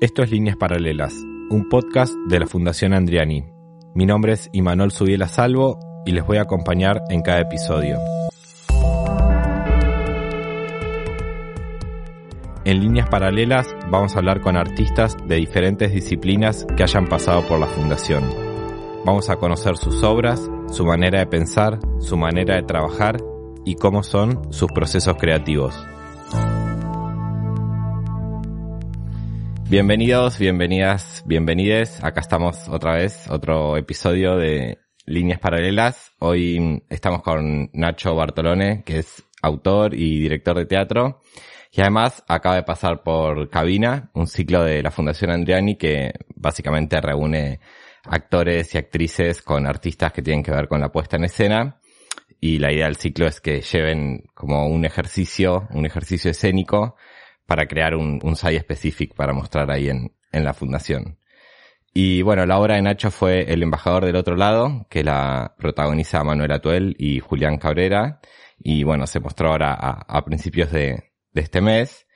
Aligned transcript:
Esto 0.00 0.22
es 0.22 0.30
Líneas 0.30 0.56
Paralelas, 0.56 1.12
un 1.50 1.68
podcast 1.68 2.14
de 2.26 2.40
la 2.40 2.46
Fundación 2.46 2.94
Andriani. 2.94 3.44
Mi 3.94 4.06
nombre 4.06 4.32
es 4.32 4.48
Imanol 4.54 4.92
Subiela 4.92 5.28
Salvo 5.28 5.78
y 6.06 6.12
les 6.12 6.24
voy 6.24 6.38
a 6.38 6.42
acompañar 6.44 7.02
en 7.10 7.20
cada 7.20 7.40
episodio. 7.40 7.98
En 12.64 12.80
Líneas 12.80 13.10
Paralelas 13.10 13.76
vamos 13.90 14.14
a 14.14 14.20
hablar 14.20 14.40
con 14.40 14.56
artistas 14.56 15.18
de 15.26 15.36
diferentes 15.36 15.92
disciplinas 15.92 16.66
que 16.78 16.82
hayan 16.82 17.06
pasado 17.06 17.46
por 17.46 17.60
la 17.60 17.66
Fundación. 17.66 18.24
Vamos 19.04 19.28
a 19.28 19.36
conocer 19.36 19.76
sus 19.76 20.02
obras, 20.02 20.50
su 20.70 20.86
manera 20.86 21.18
de 21.18 21.26
pensar, 21.26 21.78
su 21.98 22.16
manera 22.16 22.54
de 22.54 22.62
trabajar 22.62 23.18
y 23.66 23.74
cómo 23.74 24.02
son 24.02 24.50
sus 24.50 24.72
procesos 24.72 25.18
creativos. 25.18 25.89
Bienvenidos, 29.70 30.36
bienvenidas, 30.40 31.22
bienvenides. 31.26 32.02
Acá 32.02 32.22
estamos 32.22 32.68
otra 32.68 32.94
vez, 32.94 33.30
otro 33.30 33.76
episodio 33.76 34.36
de 34.36 34.78
Líneas 35.06 35.38
Paralelas. 35.38 36.10
Hoy 36.18 36.82
estamos 36.88 37.22
con 37.22 37.70
Nacho 37.72 38.16
Bartolone, 38.16 38.82
que 38.82 38.98
es 38.98 39.22
autor 39.42 39.94
y 39.94 40.18
director 40.22 40.58
de 40.58 40.66
teatro. 40.66 41.20
Y 41.70 41.82
además 41.82 42.24
acaba 42.26 42.56
de 42.56 42.64
pasar 42.64 43.04
por 43.04 43.48
Cabina, 43.48 44.10
un 44.12 44.26
ciclo 44.26 44.64
de 44.64 44.82
la 44.82 44.90
Fundación 44.90 45.30
Andriani 45.30 45.76
que 45.76 46.14
básicamente 46.34 47.00
reúne 47.00 47.60
actores 48.02 48.74
y 48.74 48.78
actrices 48.78 49.40
con 49.40 49.68
artistas 49.68 50.12
que 50.12 50.20
tienen 50.20 50.42
que 50.42 50.50
ver 50.50 50.66
con 50.66 50.80
la 50.80 50.90
puesta 50.90 51.16
en 51.16 51.26
escena. 51.26 51.80
Y 52.40 52.58
la 52.58 52.72
idea 52.72 52.86
del 52.86 52.96
ciclo 52.96 53.28
es 53.28 53.40
que 53.40 53.60
lleven 53.60 54.24
como 54.34 54.66
un 54.66 54.84
ejercicio, 54.84 55.68
un 55.70 55.86
ejercicio 55.86 56.32
escénico 56.32 56.96
para 57.50 57.66
crear 57.66 57.96
un, 57.96 58.20
un 58.22 58.36
site 58.36 58.54
específico 58.54 59.16
para 59.16 59.32
mostrar 59.32 59.72
ahí 59.72 59.88
en, 59.88 60.14
en 60.30 60.44
la 60.44 60.54
fundación. 60.54 61.18
Y 61.92 62.22
bueno, 62.22 62.46
la 62.46 62.60
obra 62.60 62.76
de 62.76 62.82
Nacho 62.82 63.10
fue 63.10 63.52
El 63.52 63.64
embajador 63.64 64.06
del 64.06 64.14
otro 64.14 64.36
lado, 64.36 64.86
que 64.88 65.02
la 65.02 65.56
protagoniza 65.58 66.22
Manuel 66.22 66.52
Atuel 66.52 66.94
y 66.96 67.18
Julián 67.18 67.58
Cabrera. 67.58 68.20
Y 68.60 68.84
bueno, 68.84 69.08
se 69.08 69.18
mostró 69.18 69.50
ahora 69.50 69.74
a, 69.74 70.24
principios 70.24 70.70
de, 70.70 71.10
de, 71.32 71.40
este 71.40 71.60
mes. 71.60 72.06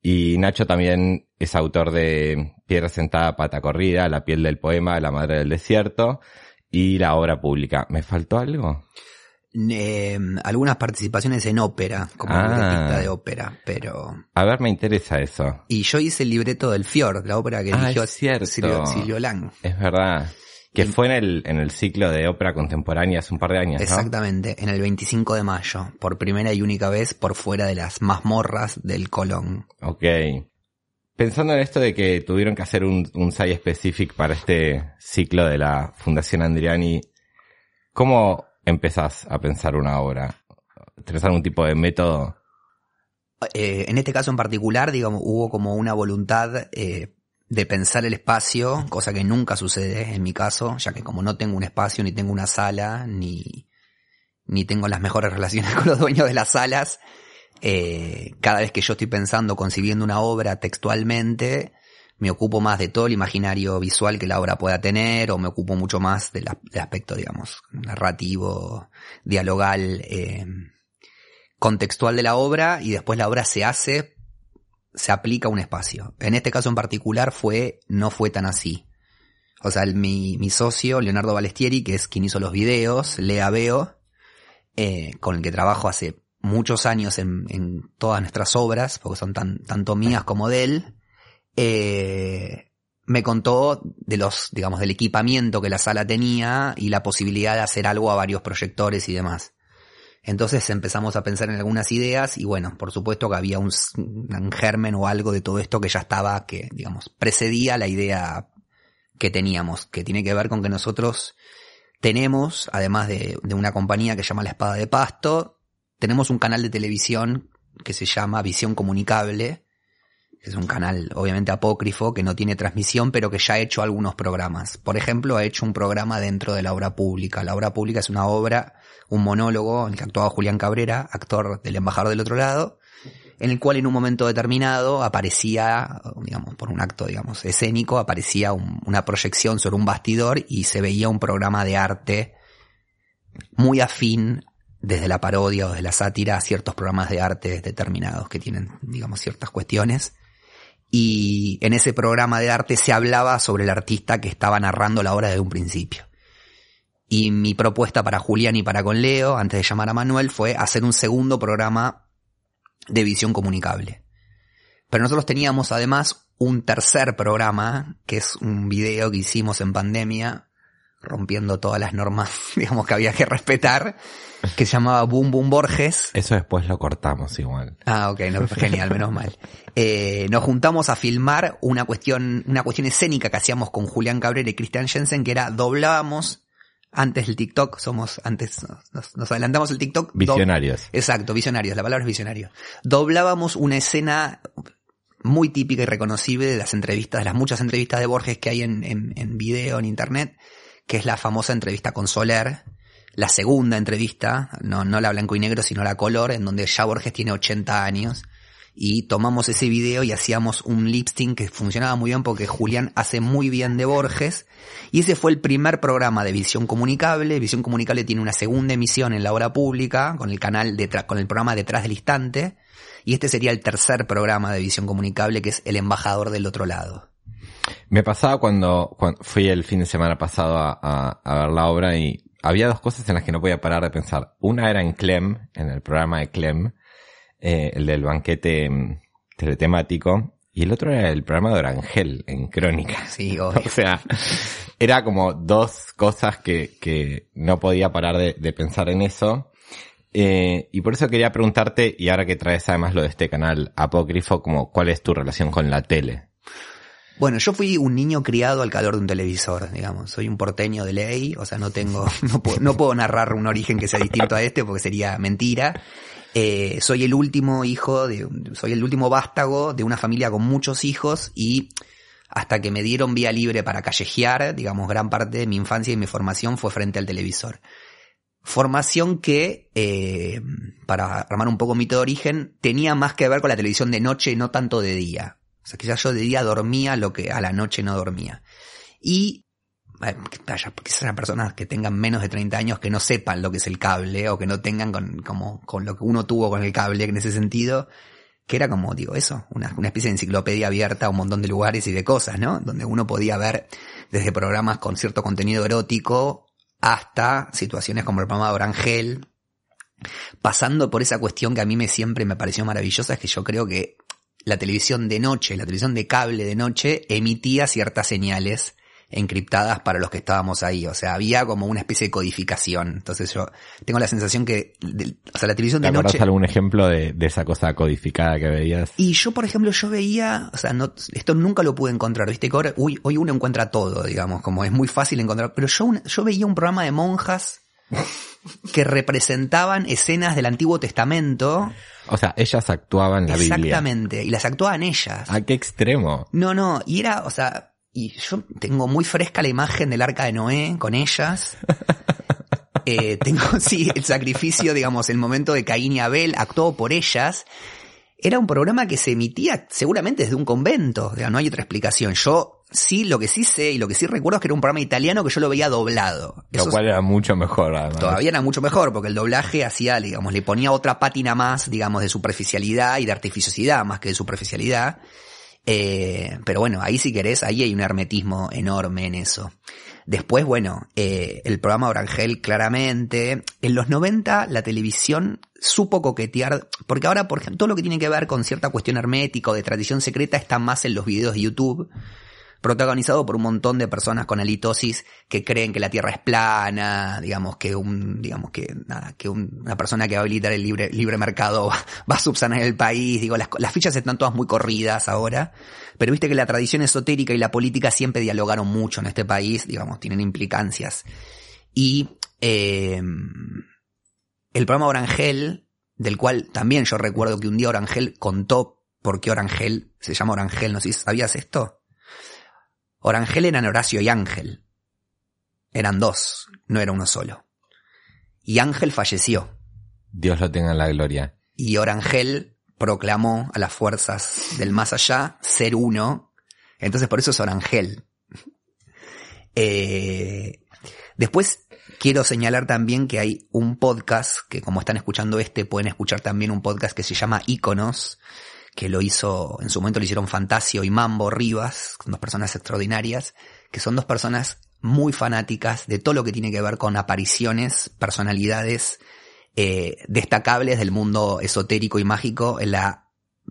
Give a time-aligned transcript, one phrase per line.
[0.00, 5.10] Y Nacho también es autor de Piedra sentada, pata corrida, La piel del poema, La
[5.10, 6.20] madre del desierto
[6.70, 7.86] y la obra pública.
[7.90, 8.84] ¿Me faltó algo?
[9.70, 12.42] Eh, algunas participaciones en ópera, como Ah.
[12.48, 14.14] libretista de ópera, pero...
[14.34, 15.64] A ver, me interesa eso.
[15.68, 18.06] Y yo hice el libreto del Fjord, la ópera que Ah, dirigió.
[18.06, 19.50] Silvio, Silvio Lang.
[19.62, 20.30] Es verdad.
[20.74, 23.80] Que fue en el, en el ciclo de ópera contemporánea hace un par de años,
[23.80, 23.82] ¿no?
[23.82, 28.02] Exactamente, en el 25 de mayo, por primera y única vez por fuera de las
[28.02, 29.66] mazmorras del Colón.
[29.80, 30.04] Ok.
[31.16, 35.46] Pensando en esto de que tuvieron que hacer un, un site específico para este ciclo
[35.48, 37.00] de la Fundación Andriani,
[37.92, 40.42] ¿cómo empezás a pensar una obra?
[41.04, 42.36] ¿Tenés algún tipo de método?
[43.54, 47.14] Eh, en este caso en particular, digamos, hubo como una voluntad eh,
[47.48, 51.36] de pensar el espacio, cosa que nunca sucede en mi caso, ya que como no
[51.36, 53.68] tengo un espacio, ni tengo una sala, ni,
[54.46, 57.00] ni tengo las mejores relaciones con los dueños de las salas,
[57.60, 61.72] eh, cada vez que yo estoy pensando, concibiendo una obra textualmente,
[62.18, 65.48] me ocupo más de todo el imaginario visual que la obra pueda tener, o me
[65.48, 68.88] ocupo mucho más del, as- del aspecto, digamos, narrativo,
[69.24, 70.46] dialogal, eh,
[71.58, 74.16] contextual de la obra, y después la obra se hace,
[74.94, 76.14] se aplica a un espacio.
[76.18, 78.86] En este caso en particular fue, no fue tan así.
[79.62, 83.96] O sea, mi socio, Leonardo Balestieri, que es quien hizo los videos, Lea Veo,
[84.76, 89.32] eh, con el que trabajo hace muchos años en, en todas nuestras obras, porque son
[89.32, 90.94] tan, tanto mías como de él,
[91.60, 92.70] eh,
[93.04, 97.62] me contó de los, digamos, del equipamiento que la sala tenía y la posibilidad de
[97.62, 99.54] hacer algo a varios proyectores y demás.
[100.22, 103.72] Entonces empezamos a pensar en algunas ideas y bueno, por supuesto que había un,
[104.52, 108.50] germen o algo de todo esto que ya estaba, que digamos, precedía la idea
[109.18, 111.34] que teníamos, que tiene que ver con que nosotros
[112.00, 115.58] tenemos, además de, de una compañía que se llama La Espada de Pasto,
[115.98, 117.50] tenemos un canal de televisión
[117.82, 119.64] que se llama Visión Comunicable,
[120.42, 124.14] es un canal obviamente apócrifo, que no tiene transmisión, pero que ya ha hecho algunos
[124.14, 124.78] programas.
[124.78, 127.44] Por ejemplo, ha hecho un programa dentro de la obra pública.
[127.44, 128.74] La obra pública es una obra,
[129.08, 132.78] un monólogo en el que actuaba Julián Cabrera, actor del embajador del otro lado,
[133.40, 138.52] en el cual en un momento determinado aparecía, digamos, por un acto, digamos, escénico, aparecía
[138.52, 142.34] un- una proyección sobre un bastidor y se veía un programa de arte
[143.56, 144.44] muy afín
[144.80, 148.70] desde la parodia o desde la sátira a ciertos programas de arte determinados que tienen,
[148.82, 150.14] digamos, ciertas cuestiones.
[150.90, 155.14] Y en ese programa de arte se hablaba sobre el artista que estaba narrando la
[155.14, 156.06] obra desde un principio.
[157.08, 160.54] Y mi propuesta para Julián y para con Leo, antes de llamar a Manuel, fue
[160.54, 162.06] hacer un segundo programa
[162.88, 164.02] de visión comunicable.
[164.90, 170.47] Pero nosotros teníamos además un tercer programa, que es un video que hicimos en pandemia,
[171.00, 173.96] rompiendo todas las normas, digamos, que había que respetar,
[174.56, 176.10] que se llamaba Boom Boom Borges.
[176.14, 177.76] Eso después lo cortamos igual.
[177.86, 179.36] Ah, ok, no, genial, menos mal.
[179.74, 184.50] Eh, nos juntamos a filmar una cuestión, una cuestión escénica que hacíamos con Julián Cabrera
[184.50, 186.44] y Christian Jensen, que era doblábamos
[186.90, 190.12] antes del TikTok, somos, antes nos, nos adelantamos el TikTok.
[190.14, 190.88] Visionarios.
[190.92, 192.50] Exacto, visionarios, la palabra es visionario.
[192.82, 194.40] Doblábamos una escena
[195.22, 198.62] muy típica y reconocible de las entrevistas, de las muchas entrevistas de Borges que hay
[198.62, 200.36] en, en, en video, en internet,
[200.88, 202.64] que es la famosa entrevista con Soler,
[203.14, 207.12] la segunda entrevista, no, la blanco y negro, sino la color, en donde ya Borges
[207.12, 208.22] tiene 80 años,
[208.74, 212.92] y tomamos ese video y hacíamos un lip sync que funcionaba muy bien porque Julián
[212.94, 214.46] hace muy bien de Borges,
[214.90, 217.38] y ese fue el primer programa de Visión Comunicable.
[217.38, 221.18] Visión Comunicable tiene una segunda emisión en la hora pública, con el canal detrás, con
[221.18, 222.56] el programa Detrás del Instante,
[223.04, 226.64] y este sería el tercer programa de Visión Comunicable, que es El Embajador del Otro
[226.64, 227.10] Lado.
[227.88, 231.66] Me pasaba cuando, cuando fui el fin de semana pasado a, a, a, ver la
[231.66, 234.34] obra y había dos cosas en las que no podía parar de pensar.
[234.40, 236.72] Una era en Clem, en el programa de Clem,
[237.40, 239.00] eh, el del banquete mm,
[239.36, 243.06] teletemático, y el otro era el programa de Orangel en Crónica.
[243.06, 243.62] Sí, obvio.
[243.64, 244.00] O sea,
[244.78, 249.52] era como dos cosas que, que no podía parar de, de pensar en eso.
[250.12, 253.72] Eh, y por eso quería preguntarte, y ahora que traes además lo de este canal
[253.76, 256.28] apócrifo, como cuál es tu relación con la tele.
[257.18, 260.10] Bueno, yo fui un niño criado al calor de un televisor, digamos.
[260.10, 263.46] Soy un porteño de ley, o sea, no tengo, no puedo, no puedo narrar un
[263.46, 265.82] origen que sea distinto a este porque sería mentira.
[266.34, 270.84] Eh, soy el último hijo de, soy el último vástago de una familia con muchos
[270.84, 271.70] hijos y
[272.28, 275.96] hasta que me dieron vía libre para callejear, digamos, gran parte de mi infancia y
[275.96, 277.60] mi formación fue frente al televisor.
[278.42, 280.40] Formación que, eh,
[280.86, 284.00] para armar un poco mito de origen, tenía más que ver con la televisión de
[284.00, 285.37] noche y no tanto de día.
[285.68, 288.42] O sea, quizás yo de día dormía lo que a la noche no dormía.
[289.02, 289.44] Y
[290.00, 290.24] bueno,
[290.82, 293.78] quizás personas que tengan menos de 30 años que no sepan lo que es el
[293.78, 297.04] cable o que no tengan con, como, con lo que uno tuvo con el cable
[297.04, 297.86] en ese sentido,
[298.46, 301.48] que era como, digo, eso, una, una especie de enciclopedia abierta a un montón de
[301.48, 302.60] lugares y de cosas, ¿no?
[302.60, 303.68] Donde uno podía ver
[304.10, 306.46] desde programas con cierto contenido erótico
[306.80, 309.28] hasta situaciones como el programa de Orangel,
[310.40, 313.44] pasando por esa cuestión que a mí me siempre me pareció maravillosa, es que yo
[313.44, 313.98] creo que
[314.48, 318.74] la televisión de noche, la televisión de cable de noche, emitía ciertas señales
[319.10, 320.86] encriptadas para los que estábamos ahí.
[320.86, 322.88] O sea, había como una especie de codificación.
[322.88, 323.46] Entonces yo
[323.84, 326.18] tengo la sensación que, de, o sea, la televisión de ¿Te noche...
[326.20, 328.92] algún ejemplo de, de, esa cosa codificada que veías?
[328.96, 332.50] Y yo, por ejemplo, yo veía, o sea, no, esto nunca lo pude encontrar, viste
[332.50, 335.90] que ahora, uy, hoy uno encuentra todo, digamos, como es muy fácil encontrar, pero yo,
[336.04, 337.60] yo veía un programa de monjas
[338.72, 341.72] que representaban escenas del Antiguo Testamento.
[342.10, 343.70] O sea, ellas actuaban la Exactamente, Biblia.
[343.70, 345.30] Exactamente, y las actuaban ellas.
[345.30, 346.28] ¿A qué extremo?
[346.32, 350.24] No, no, y era, o sea, y yo tengo muy fresca la imagen del arca
[350.24, 351.56] de Noé con ellas.
[352.86, 357.44] eh, tengo, sí, el sacrificio, digamos, el momento de Caín y Abel actuado por ellas.
[358.20, 361.62] Era un programa que se emitía seguramente desde un convento, o sea, no hay otra
[361.62, 362.14] explicación.
[362.14, 364.60] Yo sí, lo que sí sé y lo que sí recuerdo es que era un
[364.60, 366.44] programa italiano que yo lo veía doblado.
[366.50, 367.98] Lo Eso cual era mucho mejor, además.
[367.98, 372.02] Todavía era mucho mejor, porque el doblaje hacía, digamos, le ponía otra pátina más, digamos,
[372.02, 374.98] de superficialidad y de artificiosidad más que de superficialidad.
[375.66, 379.50] Eh, pero bueno, ahí si querés, ahí hay un hermetismo enorme en eso.
[380.06, 383.44] Después, bueno, eh, el programa Orangel claramente.
[383.60, 387.98] En los 90 la televisión supo coquetear, porque ahora, por ejemplo, todo lo que tiene
[387.98, 391.34] que ver con cierta cuestión hermética o de tradición secreta está más en los videos
[391.34, 391.90] de YouTube
[392.60, 397.20] protagonizado por un montón de personas con halitosis que creen que la Tierra es plana,
[397.20, 400.62] digamos que un, digamos que nada, que un, una persona que va a habilitar el
[400.62, 401.76] libre, libre mercado va,
[402.10, 405.52] va a subsanar el país, digo, las, las, fichas están todas muy corridas ahora,
[405.98, 409.66] pero viste que la tradición esotérica y la política siempre dialogaron mucho en este país,
[409.66, 411.04] digamos, tienen implicancias.
[411.74, 413.00] Y eh,
[414.52, 419.30] el programa Orangel, del cual también yo recuerdo que un día Orangel contó por qué
[419.30, 421.77] Orangel se llama Orangel, no sé si sabías esto.
[423.00, 424.64] Orangel eran Horacio y Ángel.
[425.72, 427.46] Eran dos, no era uno solo.
[428.42, 429.58] Y Ángel falleció.
[430.10, 431.38] Dios lo tenga en la gloria.
[431.54, 436.34] Y Orangel proclamó a las fuerzas del más allá ser uno.
[436.78, 438.04] Entonces por eso es Orangel.
[439.60, 440.64] Eh,
[441.16, 441.66] después
[441.98, 446.52] quiero señalar también que hay un podcast que como están escuchando este pueden escuchar también
[446.52, 448.20] un podcast que se llama Iconos
[448.78, 453.34] que lo hizo, en su momento lo hicieron Fantasio y Mambo Rivas, dos personas extraordinarias,
[453.72, 457.90] que son dos personas muy fanáticas de todo lo que tiene que ver con apariciones,
[457.98, 459.00] personalidades
[459.56, 463.08] eh, destacables del mundo esotérico y mágico en la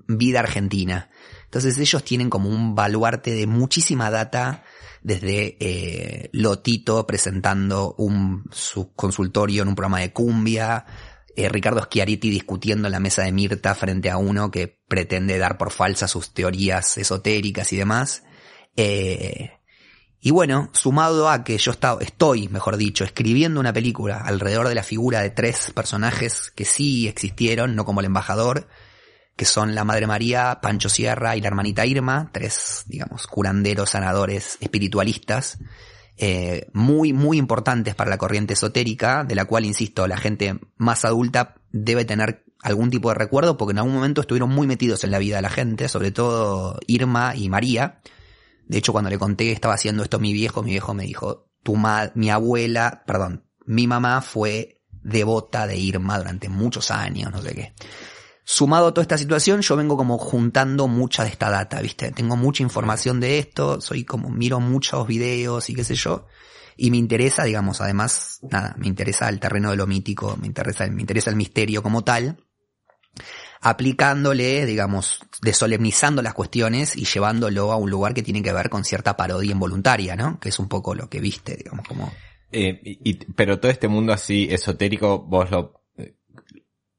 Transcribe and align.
vida 0.07 0.39
argentina. 0.39 1.09
Entonces 1.43 1.77
ellos 1.77 2.05
tienen 2.05 2.29
como 2.29 2.47
un 2.47 2.73
baluarte 2.73 3.31
de 3.31 3.47
muchísima 3.47 4.09
data 4.09 4.63
desde 5.03 5.57
eh, 5.59 6.29
Lotito 6.31 7.05
presentando 7.05 7.95
un 7.97 8.45
su 8.53 8.93
consultorio 8.93 9.63
en 9.63 9.67
un 9.67 9.75
programa 9.75 9.99
de 9.99 10.13
cumbia, 10.13 10.85
eh, 11.37 11.49
Ricardo 11.49 11.83
Schiaretti 11.83 12.31
discutiendo 12.31 12.87
en 12.87 12.91
la 12.91 12.99
mesa 12.99 13.21
de 13.21 13.31
Mirta 13.31 13.75
frente 13.75 14.09
a 14.09 14.17
uno 14.17 14.49
que 14.49 14.67
pretende 14.67 15.37
dar 15.37 15.59
por 15.59 15.71
falsas 15.71 16.09
sus 16.09 16.33
teorías 16.33 16.97
esotéricas 16.97 17.71
y 17.71 17.77
demás. 17.77 18.23
Eh, 18.75 19.51
y 20.19 20.31
bueno, 20.31 20.71
sumado 20.73 21.29
a 21.29 21.43
que 21.43 21.59
yo 21.59 21.73
estoy, 22.01 22.47
mejor 22.49 22.75
dicho, 22.75 23.03
escribiendo 23.03 23.59
una 23.59 23.71
película 23.71 24.17
alrededor 24.17 24.67
de 24.67 24.73
la 24.73 24.81
figura 24.81 25.21
de 25.21 25.29
tres 25.29 25.71
personajes 25.75 26.51
que 26.55 26.65
sí 26.65 27.07
existieron, 27.07 27.75
no 27.75 27.85
como 27.85 27.99
el 27.99 28.07
embajador, 28.07 28.67
que 29.35 29.45
son 29.45 29.75
la 29.75 29.83
Madre 29.83 30.07
María, 30.07 30.57
Pancho 30.59 30.89
Sierra 30.89 31.35
y 31.35 31.41
la 31.41 31.49
hermanita 31.49 31.85
Irma, 31.85 32.31
tres, 32.33 32.83
digamos, 32.87 33.27
curanderos, 33.27 33.91
sanadores, 33.91 34.57
espiritualistas, 34.59 35.59
eh, 36.17 36.67
muy, 36.73 37.13
muy 37.13 37.37
importantes 37.37 37.93
para 37.93 38.09
la 38.09 38.17
corriente 38.17 38.53
esotérica, 38.53 39.23
de 39.23 39.35
la 39.35 39.45
cual, 39.45 39.65
insisto, 39.65 40.07
la 40.07 40.17
gente 40.17 40.59
más 40.77 41.05
adulta 41.05 41.55
debe 41.71 42.05
tener 42.05 42.43
algún 42.63 42.89
tipo 42.89 43.09
de 43.09 43.15
recuerdo 43.15 43.55
porque 43.55 43.71
en 43.71 43.77
algún 43.77 43.93
momento 43.93 44.21
estuvieron 44.21 44.49
muy 44.49 44.65
metidos 44.65 45.03
en 45.03 45.11
la 45.11 45.19
vida 45.19 45.35
de 45.35 45.43
la 45.43 45.49
gente, 45.49 45.87
sobre 45.87 46.11
todo 46.11 46.79
Irma 46.87 47.35
y 47.35 47.49
María. 47.49 48.01
De 48.65 48.79
hecho, 48.79 48.91
cuando 48.91 49.09
le 49.09 49.19
conté 49.19 49.45
que 49.45 49.51
estaba 49.51 49.75
haciendo 49.75 50.03
esto 50.03 50.17
a 50.17 50.19
mi 50.19 50.33
viejo, 50.33 50.63
mi 50.63 50.71
viejo 50.71 50.93
me 50.93 51.03
dijo, 51.03 51.47
tu 51.63 51.75
ma 51.75 52.11
mi 52.15 52.29
abuela, 52.29 53.03
perdón, 53.05 53.45
mi 53.65 53.87
mamá 53.87 54.21
fue 54.21 54.81
devota 55.03 55.67
de 55.67 55.77
Irma 55.77 56.17
durante 56.17 56.49
muchos 56.49 56.91
años, 56.91 57.31
no 57.31 57.41
sé 57.41 57.53
qué. 57.53 57.73
Sumado 58.49 58.87
a 58.87 58.93
toda 58.93 59.01
esta 59.01 59.17
situación, 59.17 59.59
yo 59.59 59.75
vengo 59.75 59.97
como 59.97 60.17
juntando 60.17 60.87
mucha 60.87 61.25
de 61.25 61.31
esta 61.31 61.49
data, 61.49 61.81
¿viste? 61.81 62.11
Tengo 62.11 62.37
mucha 62.37 62.63
información 62.63 63.19
de 63.19 63.39
esto, 63.39 63.81
soy 63.81 64.05
como, 64.05 64.29
miro 64.29 64.61
muchos 64.61 65.05
videos 65.05 65.69
y 65.69 65.75
qué 65.75 65.83
sé 65.83 65.95
yo. 65.95 66.27
Y 66.77 66.89
me 66.89 66.95
interesa, 66.95 67.43
digamos, 67.43 67.81
además, 67.81 68.39
nada, 68.49 68.73
me 68.77 68.87
interesa 68.87 69.27
el 69.27 69.41
terreno 69.41 69.71
de 69.71 69.75
lo 69.75 69.85
mítico, 69.85 70.37
me 70.37 70.47
interesa, 70.47 70.87
me 70.87 71.01
interesa 71.01 71.29
el 71.29 71.35
misterio 71.35 71.83
como 71.83 72.05
tal, 72.05 72.37
aplicándole, 73.59 74.65
digamos, 74.65 75.19
desolemnizando 75.41 76.21
las 76.21 76.33
cuestiones 76.33 76.95
y 76.95 77.03
llevándolo 77.03 77.73
a 77.73 77.75
un 77.75 77.89
lugar 77.89 78.13
que 78.13 78.23
tiene 78.23 78.41
que 78.41 78.53
ver 78.53 78.69
con 78.69 78.85
cierta 78.85 79.17
parodia 79.17 79.51
involuntaria, 79.51 80.15
¿no? 80.15 80.39
Que 80.39 80.47
es 80.47 80.57
un 80.57 80.69
poco 80.69 80.95
lo 80.95 81.09
que 81.09 81.19
viste, 81.19 81.57
digamos, 81.57 81.85
como... 81.85 82.13
Eh, 82.53 83.19
pero 83.35 83.59
todo 83.59 83.69
este 83.69 83.89
mundo 83.89 84.13
así 84.13 84.47
esotérico, 84.49 85.19
vos 85.19 85.51
lo 85.51 85.77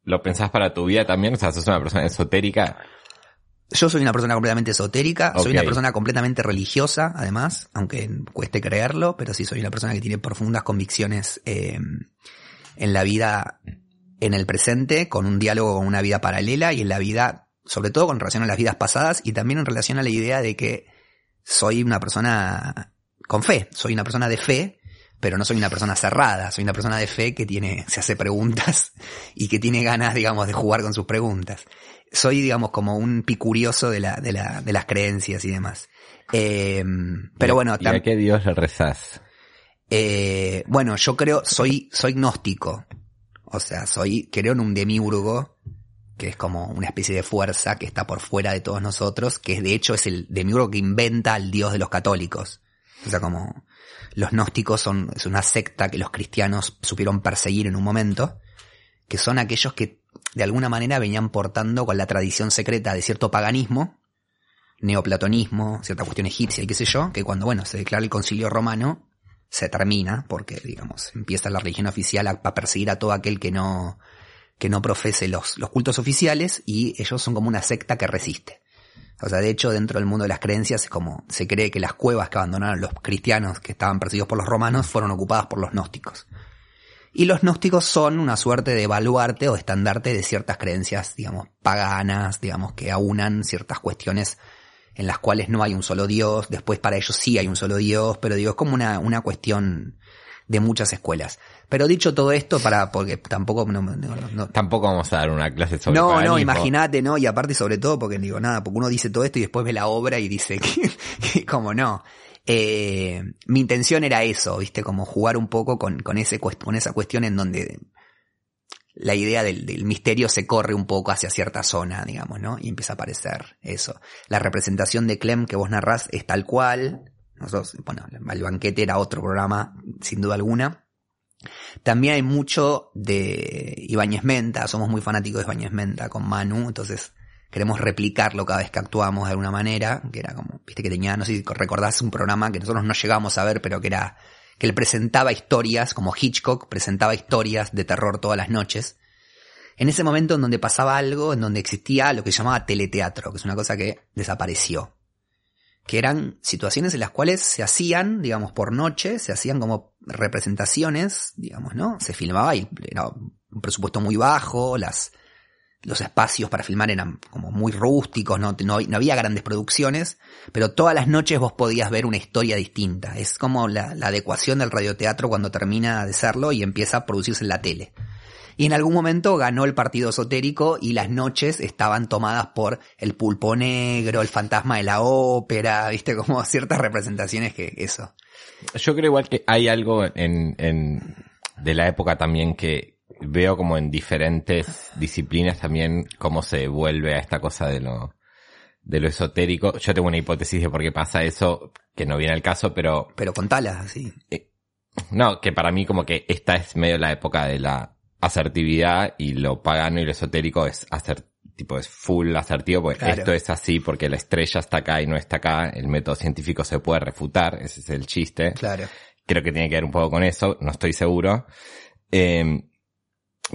¿Lo 0.09 0.23
pensás 0.23 0.49
para 0.49 0.73
tu 0.73 0.87
vida 0.87 1.05
también? 1.05 1.35
O 1.35 1.37
sea, 1.37 1.53
sos 1.53 1.67
una 1.67 1.81
persona 1.81 2.07
esotérica. 2.07 2.79
Yo 3.69 3.91
soy 3.91 4.01
una 4.01 4.13
persona 4.13 4.33
completamente 4.33 4.71
esotérica, 4.71 5.35
soy 5.37 5.53
una 5.53 5.65
persona 5.65 5.93
completamente 5.93 6.43
religiosa, 6.43 7.13
además, 7.15 7.69
aunque 7.75 8.09
cueste 8.33 8.63
creerlo, 8.63 9.19
pero 9.19 9.35
sí 9.35 9.45
soy 9.45 9.61
una 9.61 9.71
persona 9.71 9.93
que 9.93 10.01
tiene 10.01 10.17
profundas 10.17 10.63
convicciones 10.63 11.43
eh, 11.45 11.79
en 12.77 12.93
la 12.95 13.03
vida, 13.03 13.61
en 14.21 14.33
el 14.33 14.47
presente, 14.47 15.11
con 15.11 15.27
un 15.27 15.39
diálogo 15.39 15.77
con 15.77 15.87
una 15.87 16.01
vida 16.01 16.23
paralela 16.23 16.73
y 16.73 16.81
en 16.81 16.89
la 16.89 16.99
vida, 16.99 17.51
sobre 17.67 17.91
todo 17.91 18.07
con 18.07 18.19
relación 18.19 18.43
a 18.43 18.47
las 18.47 18.57
vidas 18.57 18.77
pasadas 18.77 19.21
y 19.25 19.33
también 19.33 19.59
en 19.59 19.67
relación 19.67 19.99
a 19.99 20.03
la 20.03 20.09
idea 20.09 20.41
de 20.41 20.57
que 20.57 20.87
soy 21.45 21.83
una 21.83 22.01
persona 22.01 22.95
con 23.27 23.43
fe, 23.43 23.69
soy 23.73 23.93
una 23.93 24.05
persona 24.05 24.31
de 24.31 24.39
fe 24.39 24.78
pero 25.21 25.37
no 25.39 25.45
soy 25.45 25.57
una 25.57 25.71
persona 25.71 25.97
cerrada, 25.97 26.51
soy 26.51 26.65
una 26.65 26.73
persona 26.73 26.97
de 26.97 27.07
fe 27.07 27.35
que 27.35 27.47
tiene, 27.47 27.85
se 27.89 28.01
hace 28.01 28.17
preguntas 28.17 28.93
y 29.35 29.49
que 29.49 29.59
tiene 29.59 29.83
ganas, 29.83 30.15
digamos, 30.15 30.47
de 30.47 30.53
jugar 30.53 30.83
con 30.83 30.95
sus 30.95 31.07
preguntas. 31.07 31.65
Soy, 32.13 32.41
digamos, 32.41 32.71
como 32.71 32.97
un 32.97 33.23
picurioso 33.23 33.91
de 33.91 34.01
la, 34.01 34.17
de 34.17 34.33
la, 34.33 34.63
de 34.63 34.73
las 34.73 34.87
creencias 34.87 35.45
y 35.45 35.51
demás. 35.51 35.89
Eh, 36.33 36.85
pero 37.39 37.55
bueno, 37.55 37.77
¿Y 37.79 37.87
a 37.87 38.01
qué 38.01 38.17
Dios 38.17 38.45
rezás? 38.45 39.21
Eh, 39.91 40.65
bueno, 40.67 40.97
yo 40.97 41.17
creo, 41.17 41.43
soy, 41.45 41.89
soy 41.93 42.13
gnóstico. 42.13 42.85
O 43.45 43.61
sea, 43.61 43.87
soy, 43.87 44.29
creo 44.31 44.53
en 44.53 44.61
un 44.61 44.75
demiurgo, 44.75 45.59
que 46.17 46.29
es 46.29 46.37
como 46.37 46.67
una 46.67 46.89
especie 46.89 47.15
de 47.15 47.23
fuerza 47.23 47.77
que 47.77 47.87
está 47.87 48.07
por 48.07 48.21
fuera 48.21 48.53
de 48.53 48.61
todos 48.61 48.83
nosotros, 48.83 49.39
que 49.39 49.63
de 49.63 49.73
hecho 49.73 49.95
es 49.95 50.07
el 50.07 50.27
demiurgo 50.29 50.71
que 50.71 50.79
inventa 50.79 51.35
al 51.35 51.51
Dios 51.51 51.73
de 51.73 51.79
los 51.79 51.89
católicos. 51.89 52.61
O 53.07 53.11
sea, 53.11 53.21
como, 53.21 53.65
los 54.15 54.31
gnósticos 54.31 54.81
son, 54.81 55.11
es 55.15 55.27
una 55.27 55.43
secta 55.43 55.89
que 55.89 55.99
los 55.99 56.11
cristianos 56.11 56.79
supieron 56.83 57.21
perseguir 57.21 57.67
en 57.67 57.77
un 57.77 57.85
momento, 57.85 58.41
que 59.07 59.19
son 59.19 59.39
aquellos 59.39 59.73
que 59.75 60.03
de 60.35 60.45
alguna 60.45 60.69
manera 60.69 60.99
venían 60.99 61.31
portando 61.31 61.87
con 61.87 61.97
la 61.97 62.07
tradición 62.07 62.51
secreta 62.51 62.95
de 62.95 63.03
cierto 63.03 63.31
paganismo, 63.31 64.01
neoplatonismo, 64.81 65.81
cierta 65.83 66.05
cuestión 66.05 66.27
egipcia 66.27 66.63
y 66.65 66.67
qué 66.67 66.75
sé 66.75 66.85
yo, 66.85 67.13
que 67.13 67.25
cuando, 67.25 67.47
bueno, 67.47 67.65
se 67.65 67.79
declara 67.79 68.03
el 68.03 68.11
concilio 68.11 68.51
romano, 68.51 69.09
se 69.51 69.69
termina, 69.69 70.27
porque, 70.29 70.61
digamos, 70.63 71.13
empieza 71.15 71.51
la 71.51 71.61
religión 71.61 71.87
oficial 71.87 72.27
a, 72.27 72.43
perseguir 72.55 72.91
a 72.91 72.99
todo 72.99 73.13
aquel 73.13 73.41
que 73.41 73.51
no, 73.51 73.99
que 74.59 74.69
no 74.69 74.83
profese 74.83 75.27
los, 75.29 75.59
los 75.59 75.71
cultos 75.71 75.99
oficiales, 75.99 76.63
y 76.67 77.01
ellos 77.01 77.23
son 77.23 77.35
como 77.35 77.49
una 77.49 77.63
secta 77.63 77.97
que 77.97 78.07
resiste. 78.07 78.63
O 79.21 79.29
sea, 79.29 79.39
de 79.39 79.51
hecho, 79.51 79.71
dentro 79.71 79.99
del 79.99 80.07
mundo 80.07 80.23
de 80.23 80.29
las 80.29 80.39
creencias 80.39 80.85
es 80.85 80.91
como 80.91 81.25
se 81.29 81.47
cree 81.47 81.71
que 81.71 81.81
las 81.81 81.95
cuevas 81.95 82.29
que 82.29 82.39
abandonaron 82.39 82.81
los 82.81 82.93
cristianos 83.03 83.61
que 83.61 83.73
estaban 83.73 83.99
perseguidos 83.99 84.29
por 84.29 84.39
los 84.39 84.47
romanos 84.47 84.87
fueron 84.87 85.11
ocupadas 85.11 85.47
por 85.47 85.59
los 85.59 85.73
gnósticos. 85.73 86.27
Y 87.13 87.25
los 87.25 87.41
gnósticos 87.41 87.85
son 87.85 88.21
una 88.21 88.37
suerte 88.37 88.75
de 88.75 88.87
baluarte 88.87 89.49
o 89.49 89.57
estandarte 89.57 90.13
de 90.13 90.23
ciertas 90.23 90.59
creencias, 90.59 91.17
digamos, 91.17 91.49
paganas, 91.63 92.41
digamos, 92.41 92.75
que 92.75 92.93
aunan 92.93 93.43
ciertas 93.45 93.81
cuestiones 93.81 94.39
en 94.99 95.07
las 95.07 95.21
cuales 95.21 95.49
no 95.49 95.63
hay 95.63 95.75
un 95.75 95.85
solo 95.85 96.09
Dios, 96.09 96.49
después 96.51 96.81
para 96.81 96.97
ellos 96.97 97.15
sí 97.15 97.39
hay 97.39 97.47
un 97.47 97.55
solo 97.55 97.77
Dios, 97.77 98.19
pero 98.19 98.35
digo, 98.35 98.51
es 98.51 98.57
como 98.57 98.75
una, 98.75 98.99
una 98.99 99.21
cuestión 99.21 99.97
de 100.49 100.59
muchas 100.59 100.93
escuelas. 100.93 101.39
Pero 101.69 101.87
dicho 101.87 102.15
todo 102.15 102.33
esto, 102.33 102.59
para, 102.59 102.91
porque 102.91 103.17
tampoco, 103.17 103.65
no, 103.65 104.49
tampoco 104.49 104.89
vamos 104.89 105.13
a 105.13 105.19
dar 105.19 105.31
una 105.31 105.55
clase 105.55 105.79
sobre 105.79 106.01
No, 106.01 106.21
no, 106.21 106.37
imagínate, 106.37 107.01
¿no? 107.01 107.17
Y 107.17 107.27
aparte 107.27 107.55
sobre 107.55 107.79
todo 107.79 107.97
porque 107.97 108.19
digo, 108.19 108.41
nada, 108.41 108.65
porque 108.65 108.79
uno 108.79 108.89
dice 108.89 109.09
todo 109.09 109.23
esto 109.23 109.39
y 109.39 109.43
después 109.43 109.65
ve 109.65 109.73
la 109.73 109.87
obra 109.87 110.19
y 110.19 110.27
dice 110.27 110.59
que, 111.33 111.47
como 111.47 111.73
no. 111.75 112.03
Eh, 112.45 113.23
mi 113.47 113.61
intención 113.61 114.03
era 114.03 114.25
eso, 114.25 114.59
viste, 114.59 114.83
como 114.83 115.05
jugar 115.05 115.37
un 115.37 115.47
poco 115.47 115.79
con, 115.79 116.01
con, 116.01 116.19
ese, 116.19 116.41
con 116.41 116.75
esa 116.75 116.93
cuestión 116.93 117.23
en 117.23 117.37
donde 117.37 117.79
la 119.01 119.15
idea 119.15 119.43
del, 119.45 119.85
misterio 119.85 120.29
se 120.29 120.47
corre 120.47 120.75
un 120.75 120.87
poco 120.87 121.13
hacia 121.13 121.31
cierta 121.31 121.63
zona, 121.63 122.05
digamos, 122.05 122.41
¿no? 122.41 122.59
Y 122.61 122.69
empieza 122.69 122.93
a 122.93 122.95
aparecer 122.95 123.57
eso. 123.63 124.01
La 124.29 124.41
representación 124.41 125.07
de 125.07 125.19
Clem 125.19 125.47
que 125.47 125.57
vos 125.57 125.71
narrás 125.71 126.09
es 126.11 126.27
tal 126.27 126.45
cual. 126.45 127.13
Nosotros, 127.37 127.77
bueno, 127.85 128.05
el 128.31 128.43
banquete 128.43 128.83
era 128.83 128.99
otro 128.99 129.23
programa, 129.23 129.77
sin 130.01 130.21
duda 130.21 130.35
alguna. 130.35 130.85
También 131.85 132.15
hay 132.15 132.23
mucho 132.23 132.91
de 132.95 133.75
Ibáñez 133.77 134.25
Menta, 134.25 134.67
somos 134.67 134.89
muy 134.89 135.01
fanáticos 135.01 135.43
de 135.43 135.45
Ibáñez 135.45 135.71
Menta 135.71 136.09
con 136.09 136.29
Manu, 136.29 136.67
entonces 136.67 137.13
queremos 137.53 137.81
replicarlo 137.81 138.45
cada 138.45 138.59
vez 138.59 138.73
que 138.73 138.81
actuamos 138.81 139.29
de 139.29 139.31
alguna 139.31 139.53
manera, 139.53 140.03
que 140.13 140.19
era 140.19 140.35
como, 140.35 140.61
viste 140.67 140.83
que 140.83 140.91
tenía, 140.91 141.17
no 141.17 141.25
sé 141.25 141.37
si 141.37 141.45
recordás 141.47 142.03
un 142.03 142.11
programa 142.11 142.51
que 142.51 142.59
nosotros 142.59 142.83
no 142.83 142.93
llegamos 142.93 143.39
a 143.39 143.45
ver, 143.45 143.63
pero 143.63 143.81
que 143.81 143.87
era, 143.87 144.17
que 144.59 144.67
él 144.67 144.75
presentaba 144.75 145.33
historias, 145.33 145.95
como 145.95 146.15
Hitchcock 146.19 146.69
presentaba 146.69 147.15
historias 147.15 147.73
de 147.73 147.85
terror 147.85 148.21
todas 148.21 148.37
las 148.37 148.51
noches. 148.51 148.99
En 149.77 149.89
ese 149.89 150.03
momento 150.03 150.35
en 150.35 150.41
donde 150.41 150.59
pasaba 150.59 150.97
algo, 150.97 151.33
en 151.33 151.41
donde 151.41 151.61
existía 151.61 152.13
lo 152.13 152.25
que 152.25 152.33
llamaba 152.33 152.67
teleteatro, 152.67 153.31
que 153.31 153.39
es 153.39 153.45
una 153.45 153.55
cosa 153.55 153.77
que 153.77 154.01
desapareció 154.15 154.95
que 155.89 155.99
eran 155.99 156.39
situaciones 156.43 156.93
en 156.93 157.01
las 157.01 157.11
cuales 157.11 157.41
se 157.41 157.63
hacían, 157.63 158.21
digamos, 158.21 158.53
por 158.53 158.73
noche, 158.73 159.19
se 159.19 159.33
hacían 159.33 159.59
como 159.59 159.95
representaciones, 160.03 161.33
digamos, 161.37 161.75
¿no? 161.75 161.97
Se 161.99 162.13
filmaba 162.13 162.55
y 162.55 162.69
era 162.91 163.09
un 163.09 163.61
presupuesto 163.63 163.99
muy 163.99 164.15
bajo, 164.15 164.77
las, 164.77 165.13
los 165.83 166.01
espacios 166.01 166.51
para 166.51 166.65
filmar 166.65 166.91
eran 166.91 167.19
como 167.31 167.51
muy 167.51 167.73
rústicos, 167.73 168.39
no, 168.39 168.57
no, 168.65 168.97
había 168.97 169.15
grandes 169.15 169.43
producciones, 169.43 170.19
pero 170.53 170.73
todas 170.73 170.95
las 170.95 171.07
noches 171.07 171.39
vos 171.39 171.53
podías 171.53 171.91
ver 171.91 172.07
una 172.07 172.17
historia 172.17 172.57
distinta. 172.57 173.17
Es 173.17 173.39
como 173.39 173.69
la, 173.69 173.95
la 173.95 174.09
adecuación 174.09 174.59
del 174.59 174.71
radioteatro 174.71 175.29
cuando 175.29 175.51
termina 175.51 176.05
de 176.05 176.13
serlo 176.13 176.53
y 176.53 176.63
empieza 176.63 176.99
a 176.99 177.07
producirse 177.07 177.45
en 177.45 177.49
la 177.49 177.63
tele. 177.63 177.93
Y 178.59 178.67
en 178.67 178.73
algún 178.73 178.93
momento 178.93 179.37
ganó 179.37 179.65
el 179.65 179.75
partido 179.75 180.11
esotérico 180.11 180.79
y 180.81 180.93
las 180.93 181.09
noches 181.09 181.61
estaban 181.61 182.09
tomadas 182.09 182.49
por 182.49 182.81
el 182.99 183.15
pulpo 183.15 183.55
negro, 183.55 184.21
el 184.21 184.27
fantasma 184.27 184.79
de 184.79 184.83
la 184.83 185.01
ópera, 185.01 185.89
viste, 185.91 186.17
como 186.17 186.43
ciertas 186.45 186.79
representaciones 186.79 187.55
que 187.55 187.73
eso. 187.77 188.13
Yo 188.75 188.97
creo 188.97 189.07
igual 189.07 189.29
que 189.29 189.45
hay 189.47 189.69
algo 189.69 190.05
en, 190.05 190.57
en, 190.59 191.15
de 191.57 191.75
la 191.75 191.87
época 191.87 192.19
también 192.19 192.57
que 192.57 192.98
veo 193.21 193.57
como 193.57 193.77
en 193.77 193.91
diferentes 193.91 194.91
disciplinas 194.97 195.61
también 195.61 196.07
cómo 196.19 196.43
se 196.43 196.69
vuelve 196.69 197.15
a 197.15 197.19
esta 197.19 197.41
cosa 197.41 197.67
de 197.69 197.81
lo, 197.81 198.15
de 198.83 199.01
lo 199.01 199.09
esotérico. 199.09 199.77
Yo 199.79 199.95
tengo 199.95 200.09
una 200.09 200.17
hipótesis 200.17 200.61
de 200.61 200.71
por 200.71 200.83
qué 200.83 200.93
pasa 200.93 201.23
eso, 201.23 201.73
que 201.95 202.07
no 202.07 202.17
viene 202.17 202.35
al 202.35 202.43
caso, 202.43 202.73
pero... 202.75 203.09
Pero 203.15 203.33
contala, 203.33 203.87
sí. 203.87 204.13
Eh, 204.31 204.51
no, 205.11 205.41
que 205.41 205.53
para 205.53 205.71
mí 205.71 205.87
como 205.87 206.05
que 206.05 206.25
esta 206.29 206.57
es 206.57 206.77
medio 206.77 206.99
la 206.99 207.13
época 207.13 207.47
de 207.47 207.59
la 207.59 207.97
asertividad 208.21 209.15
y 209.19 209.35
lo 209.35 209.63
pagano 209.63 210.01
y 210.01 210.05
lo 210.05 210.11
esotérico 210.11 210.67
es 210.67 210.87
hacer 210.91 211.25
tipo 211.55 211.79
es 211.79 211.89
full 211.89 212.35
asertivo 212.37 212.83
porque 212.83 213.11
esto 213.11 213.33
es 213.33 213.51
así 213.51 213.81
porque 213.81 214.09
la 214.09 214.17
estrella 214.17 214.61
está 214.61 214.79
acá 214.79 215.03
y 215.03 215.07
no 215.07 215.17
está 215.17 215.37
acá 215.37 215.71
el 215.71 215.89
método 215.89 216.15
científico 216.15 216.63
se 216.63 216.79
puede 216.79 217.01
refutar 217.01 217.59
ese 217.61 217.81
es 217.81 217.91
el 217.91 218.07
chiste 218.07 218.53
claro 218.53 218.85
creo 219.27 219.43
que 219.43 219.51
tiene 219.51 219.69
que 219.69 219.75
ver 219.75 219.85
un 219.85 219.91
poco 219.91 220.11
con 220.11 220.23
eso 220.23 220.57
no 220.61 220.71
estoy 220.71 220.93
seguro 220.93 221.47
eh, 222.13 222.63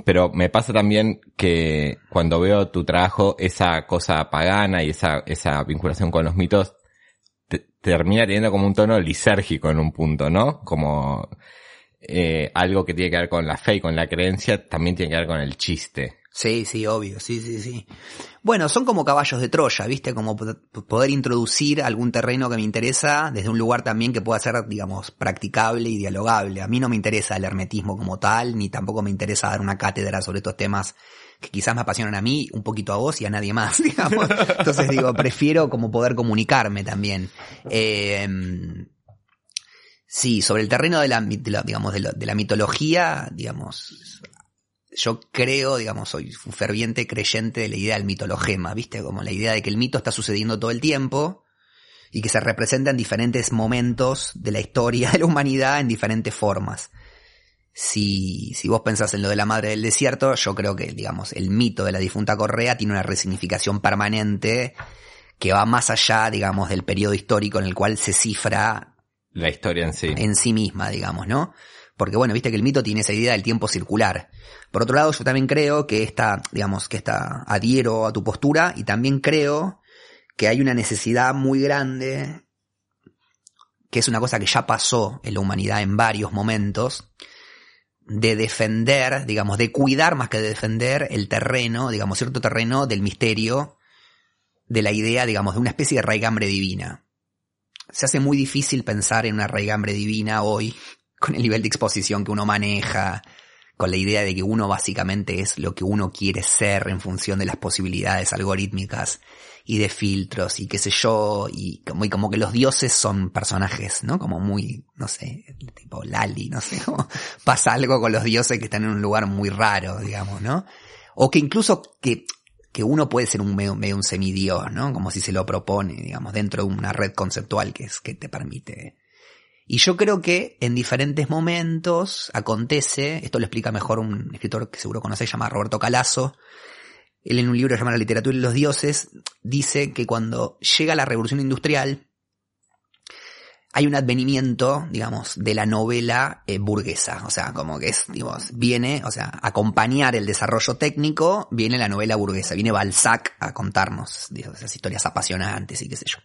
pero 0.06 0.30
me 0.30 0.50
pasa 0.50 0.74
también 0.74 1.22
que 1.36 1.98
cuando 2.10 2.40
veo 2.40 2.70
tu 2.70 2.84
trabajo 2.84 3.36
esa 3.40 3.86
cosa 3.86 4.30
pagana 4.30 4.84
y 4.84 4.90
esa 4.90 5.24
esa 5.26 5.64
vinculación 5.64 6.10
con 6.12 6.26
los 6.26 6.36
mitos 6.36 6.76
termina 7.82 8.24
teniendo 8.24 8.50
como 8.50 8.66
un 8.66 8.74
tono 8.74 9.00
lisérgico 9.00 9.70
en 9.70 9.80
un 9.80 9.92
punto 9.92 10.30
no 10.30 10.62
como 10.62 11.30
eh, 12.06 12.52
algo 12.54 12.84
que 12.84 12.94
tiene 12.94 13.12
que 13.12 13.18
ver 13.18 13.30
con 13.30 13.46
la 13.46 13.56
fe 13.58 13.76
y 13.76 13.80
con 13.80 13.96
la 13.96 14.08
creencia, 14.08 14.68
también 14.68 14.96
tiene 14.96 15.12
que 15.12 15.18
ver 15.18 15.28
con 15.28 15.40
el 15.40 15.56
chiste. 15.56 16.18
Sí, 16.36 16.66
sí, 16.66 16.88
obvio, 16.88 17.20
sí, 17.20 17.40
sí, 17.40 17.62
sí. 17.62 17.86
Bueno, 18.42 18.68
son 18.68 18.86
como 18.86 19.06
caballos 19.06 19.40
de 19.40 19.50
Troya, 19.50 19.86
¿viste? 19.86 20.16
Como 20.16 20.36
poder 20.36 21.12
introducir 21.12 21.84
algún 21.84 22.12
terreno 22.12 22.50
que 22.50 22.56
me 22.56 22.64
interesa 22.64 23.30
desde 23.32 23.50
un 23.50 23.60
lugar 23.60 23.84
también 23.84 24.12
que 24.12 24.22
pueda 24.22 24.40
ser, 24.40 24.68
digamos, 24.68 25.12
practicable 25.12 25.88
y 25.90 25.98
dialogable. 26.00 26.64
A 26.64 26.68
mí 26.68 26.80
no 26.80 26.90
me 26.90 26.96
interesa 26.96 27.38
el 27.38 27.44
hermetismo 27.44 27.96
como 27.96 28.18
tal, 28.18 28.58
ni 28.58 28.70
tampoco 28.70 29.04
me 29.04 29.12
interesa 29.12 29.50
dar 29.50 29.62
una 29.62 29.78
cátedra 29.78 30.24
sobre 30.24 30.40
estos 30.40 30.58
temas 30.58 30.96
que 31.40 31.50
quizás 31.50 31.76
me 31.76 31.82
apasionan 31.82 32.16
a 32.16 32.22
mí, 32.22 32.50
un 32.54 32.64
poquito 32.64 32.94
a 32.94 32.98
vos 32.98 33.22
y 33.22 33.28
a 33.28 33.30
nadie 33.30 33.54
más, 33.54 33.78
digamos. 33.84 34.28
Entonces 34.58 34.90
digo, 34.90 35.14
prefiero 35.14 35.70
como 35.70 35.92
poder 35.92 36.16
comunicarme 36.16 36.84
también. 36.84 37.30
Eh, 37.70 38.28
Sí, 40.16 40.44
sobre 40.44 40.62
el 40.62 40.70
terreno 40.70 41.00
de 41.00 41.08
la, 41.08 41.22
digamos, 41.22 41.92
de, 41.92 42.26
la 42.28 42.36
mitología, 42.36 43.30
digamos, 43.32 44.22
yo 44.96 45.20
creo, 45.32 45.78
digamos, 45.78 46.10
soy 46.10 46.34
un 46.46 46.54
ferviente 46.54 47.08
creyente 47.08 47.62
de 47.62 47.70
la 47.70 47.76
idea 47.76 47.96
del 47.96 48.06
mitologema, 48.06 48.74
¿viste? 48.74 49.02
Como 49.02 49.24
la 49.24 49.32
idea 49.32 49.54
de 49.54 49.62
que 49.62 49.70
el 49.70 49.78
mito 49.78 49.98
está 49.98 50.12
sucediendo 50.12 50.60
todo 50.60 50.72
el 50.72 50.82
tiempo 50.82 51.44
y 52.12 52.22
que 52.22 52.30
se 52.30 52.40
representa 52.40 52.92
en 52.92 52.98
diferentes 52.98 53.52
momentos 53.52 54.32
de 54.36 54.52
la 54.52 54.60
historia 54.60 55.12
de 55.12 55.20
la 55.20 55.26
humanidad 55.26 55.80
en 55.80 55.88
diferentes 55.88 56.34
formas. 56.34 56.92
Si, 57.74 58.54
si 58.54 58.68
vos 58.68 58.82
pensás 58.82 59.16
en 59.16 59.24
lo 59.24 59.30
de 59.30 59.36
la 59.36 59.46
madre 59.46 59.70
del 59.70 59.82
desierto, 59.82 60.36
yo 60.36 60.54
creo 60.54 60.76
que, 60.76 60.92
digamos, 60.92 61.34
el 61.34 61.50
mito 61.50 61.84
de 61.86 61.92
la 61.92 62.00
difunta 62.00 62.38
Correa 62.38 62.78
tiene 62.78 62.94
una 62.94 63.02
resignificación 63.02 63.82
permanente 63.82 64.76
que 65.40 65.54
va 65.54 65.66
más 65.66 65.90
allá, 65.90 66.30
digamos, 66.30 66.70
del 66.70 66.84
periodo 66.84 67.16
histórico 67.16 67.58
en 67.58 67.66
el 67.66 67.74
cual 67.74 67.98
se 67.98 68.14
cifra 68.14 68.94
la 69.34 69.50
historia 69.50 69.86
en 69.86 69.94
sí. 69.94 70.14
En 70.16 70.36
sí 70.36 70.54
misma, 70.54 70.90
digamos, 70.90 71.28
¿no? 71.28 71.54
Porque 72.04 72.18
bueno, 72.18 72.34
viste 72.34 72.50
que 72.50 72.58
el 72.58 72.64
mito 72.64 72.84
tiene 72.84 73.00
esa 73.00 73.14
idea 73.14 73.32
del 73.32 73.44
tiempo 73.44 73.70
circular. 73.70 74.30
Por 74.72 74.84
otro 74.84 74.94
lado, 74.94 75.14
yo 75.14 75.24
también 75.24 75.48
creo 75.48 75.88
que 75.88 76.04
esta, 76.04 76.42
digamos, 76.52 76.90
que 76.90 76.98
esta 76.98 77.44
adhiero 77.48 78.06
a 78.06 78.12
tu 78.12 78.26
postura 78.26 78.74
y 78.76 78.84
también 78.84 79.22
creo 79.22 79.80
que 80.36 80.50
hay 80.50 80.60
una 80.60 80.74
necesidad 80.74 81.34
muy 81.34 81.62
grande, 81.62 82.44
que 83.90 84.00
es 84.00 84.10
una 84.10 84.20
cosa 84.20 84.38
que 84.38 84.48
ya 84.48 84.68
pasó 84.68 85.22
en 85.24 85.36
la 85.36 85.40
humanidad 85.40 85.82
en 85.82 85.96
varios 85.96 86.34
momentos, 86.34 87.10
de 88.02 88.36
defender, 88.36 89.26
digamos, 89.26 89.58
de 89.58 89.72
cuidar 89.72 90.16
más 90.16 90.28
que 90.28 90.42
de 90.42 90.50
defender 90.50 91.08
el 91.10 91.30
terreno, 91.30 91.90
digamos, 91.90 92.18
cierto 92.18 92.42
terreno 92.42 92.86
del 92.86 93.02
misterio, 93.02 93.78
de 94.66 94.82
la 94.82 94.92
idea, 94.92 95.26
digamos, 95.26 95.54
de 95.54 95.62
una 95.62 95.70
especie 95.70 96.00
de 96.00 96.02
raigambre 96.02 96.48
divina. 96.48 97.06
Se 97.92 98.08
hace 98.08 98.20
muy 98.20 98.36
difícil 98.36 98.84
pensar 98.84 99.26
en 99.26 99.36
una 99.36 99.48
raigambre 99.48 99.94
divina 99.94 100.44
hoy, 100.44 100.76
con 101.24 101.36
el 101.36 101.42
nivel 101.42 101.62
de 101.62 101.70
exposición 101.70 102.26
que 102.26 102.32
uno 102.32 102.46
maneja, 102.46 103.22
con 103.78 103.90
la 103.90 103.96
idea 103.96 104.24
de 104.24 104.36
que 104.36 104.44
uno 104.44 104.68
básicamente 104.68 105.40
es 105.40 105.58
lo 105.58 105.74
que 105.74 105.86
uno 105.86 106.12
quiere 106.12 106.44
ser 106.44 106.90
en 106.90 107.00
función 107.00 107.40
de 107.40 107.46
las 107.46 107.56
posibilidades 107.56 108.34
algorítmicas 108.34 109.22
y 109.64 109.78
de 109.78 109.88
filtros 109.88 110.60
y 110.60 110.68
qué 110.68 110.78
sé 110.78 110.90
yo, 110.90 111.48
y 111.50 111.82
como, 111.86 112.10
como 112.10 112.30
que 112.30 112.36
los 112.36 112.52
dioses 112.52 112.92
son 112.92 113.30
personajes, 113.30 114.04
¿no? 114.04 114.20
Como 114.20 114.42
muy, 114.42 114.86
no 114.98 115.08
sé, 115.08 115.46
tipo 115.74 116.04
Lali, 116.04 116.50
no 116.50 116.60
sé, 116.60 116.82
pasa 117.46 117.72
algo 117.72 118.02
con 118.02 118.12
los 118.12 118.26
dioses 118.26 118.60
que 118.60 118.66
están 118.66 118.84
en 118.84 118.90
un 118.90 119.02
lugar 119.02 119.26
muy 119.26 119.48
raro, 119.48 120.00
digamos, 120.00 120.42
¿no? 120.42 120.66
O 121.16 121.32
que 121.32 121.40
incluso 121.40 121.84
que, 122.02 122.26
que 122.74 122.84
uno 122.84 123.08
puede 123.08 123.28
ser 123.28 123.40
un 123.40 123.56
medio, 123.56 123.76
medio 123.76 123.96
un 123.96 124.04
semidios, 124.04 124.70
¿no? 124.74 124.92
Como 124.92 125.10
si 125.10 125.22
se 125.22 125.32
lo 125.32 125.46
propone, 125.46 125.94
digamos, 125.94 126.34
dentro 126.34 126.66
de 126.66 126.74
una 126.74 126.92
red 126.92 127.14
conceptual 127.14 127.72
que 127.72 127.86
es, 127.86 128.02
que 128.02 128.14
te 128.14 128.28
permite. 128.28 128.98
Y 129.66 129.78
yo 129.78 129.96
creo 129.96 130.22
que 130.22 130.58
en 130.60 130.76
diferentes 130.76 131.30
momentos 131.30 132.30
acontece, 132.34 133.22
esto 133.24 133.40
lo 133.40 133.46
explica 133.46 133.72
mejor 133.72 134.00
un 134.00 134.30
escritor 134.34 134.70
que 134.70 134.80
seguro 134.80 135.02
conocéis, 135.02 135.32
llama 135.32 135.50
Roberto 135.50 135.80
Calazo, 135.80 136.36
él 137.24 137.40
en 137.40 137.50
un 137.50 137.58
libro 137.58 137.76
llamado 137.76 137.92
La 137.92 138.00
literatura 138.00 138.36
y 138.36 138.42
los 138.42 138.54
dioses, 138.54 139.10
dice 139.42 139.94
que 139.94 140.06
cuando 140.06 140.60
llega 140.60 140.96
la 140.96 141.06
revolución 141.06 141.40
industrial, 141.40 142.08
hay 143.76 143.88
un 143.88 143.96
advenimiento, 143.96 144.88
digamos, 144.92 145.34
de 145.36 145.56
la 145.56 145.66
novela 145.66 146.44
eh, 146.46 146.60
burguesa. 146.60 147.24
O 147.26 147.32
sea, 147.32 147.54
como 147.54 147.80
que 147.80 147.90
es, 147.90 148.06
digamos, 148.08 148.52
viene, 148.54 149.02
o 149.04 149.10
sea, 149.10 149.32
acompañar 149.42 150.16
el 150.16 150.28
desarrollo 150.28 150.76
técnico, 150.76 151.48
viene 151.50 151.80
la 151.80 151.88
novela 151.88 152.16
burguesa. 152.16 152.54
Viene 152.54 152.72
Balzac 152.72 153.36
a 153.40 153.52
contarnos 153.52 154.28
digamos, 154.30 154.60
esas 154.60 154.76
historias 154.76 155.08
apasionantes 155.08 155.82
y 155.82 155.90
qué 155.90 155.96
sé 155.96 156.06
yo. 156.08 156.20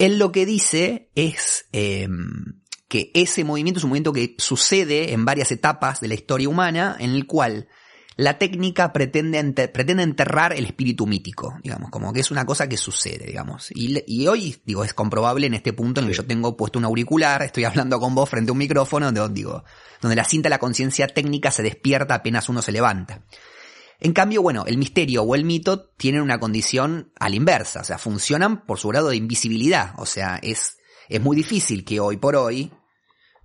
Él 0.00 0.18
lo 0.18 0.32
que 0.32 0.46
dice 0.46 1.10
es 1.14 1.66
em, 1.72 2.62
que 2.88 3.10
ese 3.12 3.44
movimiento 3.44 3.78
es 3.78 3.84
un 3.84 3.90
movimiento 3.90 4.14
que 4.14 4.34
sucede 4.38 5.12
en 5.12 5.26
varias 5.26 5.52
etapas 5.52 6.00
de 6.00 6.08
la 6.08 6.14
historia 6.14 6.48
humana, 6.48 6.96
en 6.98 7.10
el 7.10 7.26
cual 7.26 7.68
la 8.16 8.38
técnica 8.38 8.94
pretende, 8.94 9.68
pretende 9.68 10.02
enterrar 10.02 10.54
el 10.54 10.64
espíritu 10.64 11.06
mítico, 11.06 11.54
digamos, 11.62 11.90
como 11.90 12.14
que 12.14 12.20
es 12.20 12.30
una 12.30 12.46
cosa 12.46 12.66
que 12.66 12.78
sucede, 12.78 13.26
digamos. 13.26 13.70
Y, 13.74 14.26
hoy, 14.26 14.56
digo, 14.64 14.84
es 14.84 14.94
comprobable 14.94 15.46
en 15.46 15.52
este 15.52 15.74
punto 15.74 16.00
en 16.00 16.06
el 16.06 16.12
que 16.12 16.16
yo 16.16 16.26
tengo 16.26 16.56
puesto 16.56 16.78
un 16.78 16.86
auricular, 16.86 17.42
estoy 17.42 17.64
hablando 17.64 18.00
con 18.00 18.14
vos 18.14 18.30
frente 18.30 18.50
a 18.50 18.52
un 18.52 18.58
micrófono, 18.58 19.12
donde, 19.12 19.34
digo, 19.34 19.64
donde 20.00 20.16
la 20.16 20.24
cinta 20.24 20.46
de 20.46 20.50
la 20.50 20.58
conciencia 20.58 21.08
técnica 21.08 21.50
se 21.50 21.62
despierta 21.62 22.14
apenas 22.14 22.48
uno 22.48 22.62
se 22.62 22.72
levanta. 22.72 23.22
En 24.00 24.12
cambio, 24.12 24.42
bueno, 24.42 24.64
el 24.66 24.78
misterio 24.78 25.22
o 25.22 25.34
el 25.34 25.44
mito 25.44 25.90
tienen 25.96 26.22
una 26.22 26.40
condición 26.40 27.12
a 27.20 27.28
la 27.28 27.36
inversa, 27.36 27.80
o 27.80 27.84
sea, 27.84 27.98
funcionan 27.98 28.64
por 28.64 28.78
su 28.78 28.88
grado 28.88 29.10
de 29.10 29.16
invisibilidad, 29.16 29.92
o 29.98 30.06
sea, 30.06 30.38
es, 30.42 30.78
es 31.08 31.20
muy 31.20 31.36
difícil 31.36 31.84
que 31.84 32.00
hoy 32.00 32.16
por 32.16 32.36
hoy 32.36 32.72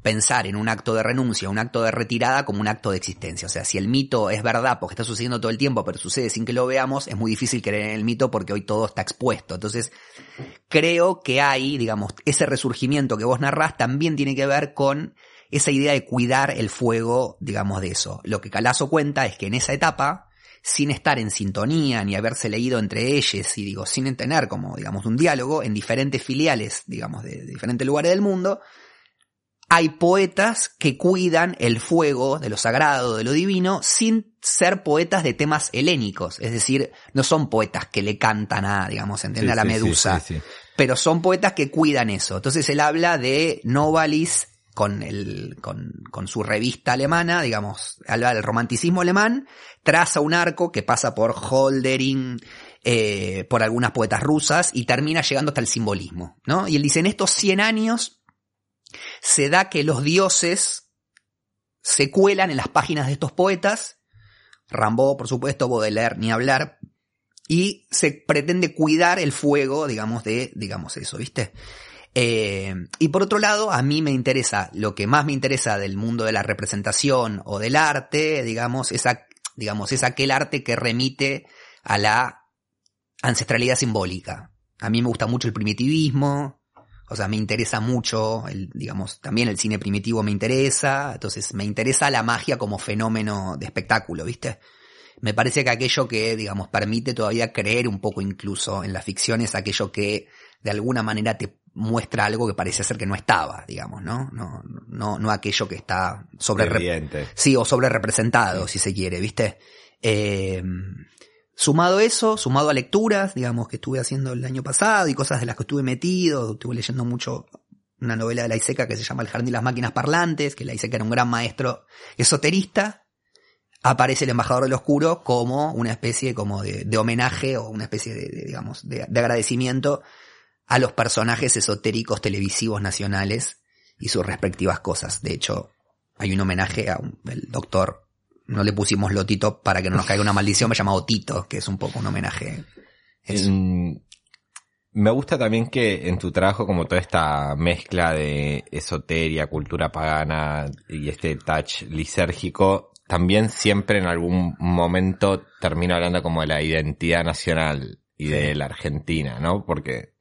pensar 0.06 0.46
en 0.46 0.56
un 0.56 0.70
acto 0.70 0.94
de 0.94 1.02
renuncia, 1.02 1.50
un 1.50 1.58
acto 1.58 1.82
de 1.82 1.90
retirada 1.90 2.46
como 2.46 2.62
un 2.62 2.68
acto 2.68 2.92
de 2.92 2.98
existencia. 2.98 3.48
O 3.48 3.50
sea, 3.50 3.66
si 3.66 3.80
el 3.80 3.88
mito 3.88 4.30
es 4.30 4.44
verdad 4.44 4.78
porque 4.80 4.94
está 4.94 5.04
sucediendo 5.04 5.42
todo 5.42 5.50
el 5.50 5.58
tiempo, 5.58 5.84
pero 5.84 5.98
sucede 5.98 6.30
sin 6.30 6.46
que 6.46 6.54
lo 6.54 6.68
veamos, 6.68 7.08
es 7.08 7.16
muy 7.16 7.32
difícil 7.32 7.64
creer 7.64 7.90
en 7.90 7.96
el 7.96 8.04
mito 8.04 8.30
porque 8.30 8.54
hoy 8.54 8.62
todo 8.62 8.86
está 8.86 9.02
expuesto. 9.02 9.56
Entonces, 9.56 9.92
creo 10.70 11.22
que 11.22 11.42
hay, 11.42 11.80
digamos, 11.80 12.14
ese 12.26 12.46
resurgimiento 12.46 13.18
que 13.18 13.26
vos 13.26 13.40
narrás 13.40 13.78
también 13.78 14.16
tiene 14.16 14.36
que 14.36 14.46
ver 14.46 14.76
con 14.76 15.16
esa 15.50 15.72
idea 15.72 15.94
de 15.94 16.06
cuidar 16.06 16.52
el 16.52 16.70
fuego, 16.70 17.38
digamos, 17.40 17.82
de 17.82 17.88
eso. 17.88 18.22
Lo 18.26 18.42
que 18.42 18.52
Calazo 18.52 18.92
cuenta 18.92 19.26
es 19.26 19.40
que 19.40 19.48
en 19.48 19.56
esa 19.56 19.74
etapa, 19.74 20.30
sin 20.68 20.90
estar 20.90 21.20
en 21.20 21.30
sintonía 21.30 22.04
ni 22.04 22.16
haberse 22.16 22.50
leído 22.50 22.80
entre 22.80 23.16
ellos 23.16 23.56
y 23.56 23.64
digo, 23.64 23.86
sin 23.86 24.16
tener 24.16 24.48
como, 24.48 24.76
digamos, 24.76 25.06
un 25.06 25.16
diálogo 25.16 25.62
en 25.62 25.76
diferentes 25.76 26.24
filiales, 26.24 26.82
digamos, 26.88 27.24
de 27.24 27.46
diferentes 27.46 27.86
lugares 27.86 28.10
del 28.10 28.22
mundo, 28.22 28.62
hay 29.70 29.90
poetas 29.90 30.70
que 30.70 30.98
cuidan 30.98 31.56
el 31.60 31.80
fuego 31.80 32.40
de 32.40 32.50
lo 32.50 32.58
sagrado, 32.58 33.16
de 33.16 33.24
lo 33.24 33.32
divino, 33.32 33.82
sin 33.84 34.36
ser 34.42 34.82
poetas 34.82 35.24
de 35.24 35.36
temas 35.36 35.70
helénicos. 35.72 36.40
Es 36.40 36.52
decir, 36.52 36.92
no 37.14 37.22
son 37.22 37.48
poetas 37.52 37.86
que 37.86 38.02
le 38.02 38.18
cantan 38.18 38.66
a, 38.66 38.90
digamos, 38.90 39.24
entiende 39.24 39.52
a 39.52 39.56
la 39.56 39.66
medusa. 39.66 40.20
pero 40.76 40.96
son 40.96 41.22
poetas 41.22 41.54
que 41.54 41.70
cuidan 41.70 42.10
eso. 42.10 42.38
Entonces 42.38 42.68
él 42.70 42.80
habla 42.80 43.20
de 43.20 43.62
Novalis 43.66 44.48
con 44.76 45.02
el, 45.04 45.56
con, 45.62 46.04
con 46.12 46.28
su 46.28 46.44
revista 46.44 46.94
alemana, 46.94 47.42
digamos, 47.42 47.98
habla 48.08 48.34
del 48.34 48.44
romanticismo 48.44 49.02
alemán, 49.02 49.48
traza 49.84 50.20
un 50.20 50.34
arco 50.34 50.72
que 50.72 50.84
pasa 50.84 51.16
por 51.16 51.34
Holdering, 51.34 52.38
eh, 52.84 53.46
por 53.50 53.64
algunas 53.64 53.92
poetas 53.92 54.22
rusas 54.22 54.72
y 54.74 54.86
termina 54.86 55.22
llegando 55.22 55.52
hasta 55.52 55.62
el 55.62 55.68
simbolismo, 55.68 56.42
¿no? 56.46 56.68
Y 56.68 56.76
él 56.76 56.82
dice, 56.82 57.00
en 57.00 57.06
estos 57.06 57.32
100 57.32 57.62
años 57.62 58.22
se 59.22 59.50
da 59.50 59.70
que 59.70 59.86
los 59.86 60.04
dioses 60.04 60.92
se 61.82 62.12
cuelan 62.12 62.52
en 62.52 62.58
las 62.58 62.68
páginas 62.68 63.08
de 63.08 63.14
estos 63.14 63.32
poetas, 63.32 64.02
Rambaud, 64.68 65.16
por 65.16 65.30
supuesto, 65.30 65.70
Baudelaire, 65.70 66.18
ni 66.18 66.34
hablar, 66.34 66.80
y 67.48 67.88
se 67.92 68.12
pretende 68.12 68.76
cuidar 68.76 69.20
el 69.20 69.32
fuego, 69.32 69.88
digamos, 69.88 70.26
de, 70.26 70.52
digamos 70.54 70.98
eso, 70.98 71.18
¿viste? 71.18 71.54
Eh, 72.18 72.74
y 72.98 73.10
por 73.10 73.24
otro 73.24 73.40
lado, 73.40 73.72
a 73.72 73.82
mí 73.82 74.02
me 74.02 74.12
interesa, 74.12 74.72
lo 74.74 74.96
que 74.96 75.06
más 75.06 75.26
me 75.26 75.34
interesa 75.34 75.78
del 75.78 75.98
mundo 75.98 76.24
de 76.24 76.32
la 76.32 76.44
representación 76.44 77.42
o 77.44 77.60
del 77.60 77.76
arte, 77.76 78.42
digamos, 78.44 78.94
es, 78.94 79.04
digamos, 79.58 79.92
es 79.92 80.02
aquel 80.04 80.32
arte 80.32 80.64
que 80.64 80.78
remite 80.78 81.46
a 81.84 81.98
la 81.98 82.46
ancestralidad 83.22 83.76
simbólica. 83.76 84.54
A 84.80 84.90
mí 84.90 85.02
me 85.02 85.10
gusta 85.10 85.28
mucho 85.28 85.50
el 85.50 85.54
primitivismo, 85.54 86.62
o 87.10 87.16
sea, 87.18 87.28
me 87.28 87.36
interesa 87.36 87.82
mucho, 87.82 88.48
el, 88.48 88.70
digamos, 88.74 89.20
también 89.20 89.50
el 89.50 89.60
cine 89.60 89.78
primitivo 89.78 90.24
me 90.24 90.32
interesa, 90.32 91.12
entonces 91.14 91.54
me 91.54 91.66
interesa 91.66 92.10
la 92.10 92.24
magia 92.24 92.58
como 92.58 92.80
fenómeno 92.80 93.58
de 93.58 93.66
espectáculo, 93.66 94.24
¿viste? 94.24 94.60
Me 95.20 95.34
parece 95.34 95.66
que 95.66 95.70
aquello 95.70 96.08
que, 96.08 96.38
digamos, 96.38 96.70
permite 96.70 97.14
todavía 97.14 97.52
creer 97.52 97.90
un 97.90 98.00
poco 98.00 98.22
incluso 98.22 98.86
en 98.86 98.94
la 98.94 99.02
ficción 99.02 99.42
es 99.42 99.54
aquello 99.54 99.92
que 99.92 100.28
de 100.62 100.72
alguna 100.72 101.04
manera 101.04 101.38
te 101.38 101.60
muestra 101.76 102.26
algo 102.26 102.48
que 102.48 102.54
parece 102.54 102.84
ser 102.84 102.98
que 102.98 103.06
no 103.06 103.16
estaba, 103.16 103.64
digamos, 103.68 104.02
¿no? 104.02 104.30
No, 104.32 104.64
no, 104.88 105.20
no 105.20 105.32
aquello 105.32 105.68
que 105.68 105.76
está 105.76 106.28
sobre... 106.40 106.66
Sí, 107.36 107.56
o 107.56 107.64
sobre 107.64 107.90
representado, 107.90 108.68
si 108.68 108.80
se 108.80 108.94
quiere, 108.94 109.20
¿viste? 109.20 109.60
Eh, 110.02 110.64
Sumado 111.58 112.02
eso, 112.02 112.36
sumado 112.36 112.70
a 112.70 112.74
lecturas, 112.74 113.34
digamos, 113.34 113.70
que 113.70 113.78
estuve 113.78 114.00
haciendo 114.00 114.34
el 114.34 114.44
año 114.44 114.62
pasado 114.62 115.08
y 115.08 115.14
cosas 115.14 115.40
de 115.40 115.46
las 115.46 115.56
que 115.56 115.64
estuve 115.64 115.84
metido, 115.84 116.54
estuve 116.54 116.76
leyendo 116.76 117.06
mucho 117.06 117.46
una 118.02 118.18
novela 118.18 118.42
de 118.42 118.50
la 118.50 118.58
Iseca 118.58 118.88
que 118.88 118.98
se 118.98 119.04
llama 119.04 119.24
El 119.24 119.30
Jardín 119.30 119.46
de 119.46 119.52
las 119.54 119.64
Máquinas 119.64 119.94
Parlantes, 119.94 120.54
que 120.54 120.66
la 120.66 120.74
Iseca 120.74 120.98
era 120.98 121.06
un 121.06 121.10
gran 121.10 121.30
maestro 121.30 121.86
esoterista, 122.18 123.08
aparece 123.84 124.26
el 124.26 124.32
embajador 124.32 124.64
del 124.64 124.74
oscuro 124.74 125.24
como 125.24 125.72
una 125.72 125.92
especie 125.92 126.36
como 126.36 126.62
de, 126.62 126.98
homenaje 126.98 127.56
o 127.56 127.70
una 127.70 127.86
especie 127.86 128.14
de, 128.14 128.44
digamos, 128.48 128.86
de, 128.90 129.04
agradecimiento 129.04 130.02
a 130.68 130.80
los 130.80 130.94
personajes 130.94 131.58
esotéricos 131.58 132.22
televisivos 132.22 132.82
nacionales 132.82 133.62
y 134.00 134.10
sus 134.10 134.26
respectivas 134.26 134.80
cosas. 134.80 135.22
De 135.22 135.34
hecho, 135.34 135.70
hay 136.18 136.34
un 136.34 136.42
homenaje 136.42 136.90
a 136.90 136.98
un, 136.98 137.20
el 137.26 137.48
doctor 137.50 138.06
no 138.48 138.64
le 138.64 138.74
pusimos 138.74 139.12
Lotito 139.12 139.62
para 139.62 139.82
que 139.82 139.90
no 139.90 139.98
nos 139.98 140.06
caiga 140.06 140.22
una 140.22 140.34
maldición, 140.34 140.70
me 140.70 140.76
llamado 140.76 141.06
Tito, 141.06 141.48
que 141.48 141.58
es 141.58 141.68
un 141.68 141.78
poco 141.78 142.00
un 142.00 142.08
homenaje. 142.08 142.64
me 144.92 145.12
gusta 145.12 145.38
también 145.38 145.68
que 145.68 146.08
en 146.08 146.18
tu 146.18 146.32
trabajo, 146.32 146.66
como 146.66 146.86
toda 146.86 147.02
esta 147.02 147.56
mezcla 147.56 148.14
de 148.14 148.64
esoteria, 148.72 149.48
cultura 149.48 149.92
pagana 149.92 150.66
y 150.88 151.10
este 151.10 151.36
touch 151.36 151.84
lisérgico, 151.90 152.92
también 153.08 153.50
siempre 153.50 154.00
en 154.00 154.06
algún 154.06 154.56
momento 154.60 155.44
termino 155.60 155.96
hablando 155.96 156.22
como 156.24 156.42
de 156.42 156.48
la 156.48 156.62
identidad 156.62 157.24
nacional 157.24 158.00
y 158.18 158.30
de 158.30 158.56
la 158.56 158.66
Argentina, 158.66 159.40
¿no? 159.40 159.66
Porque, 159.66 160.14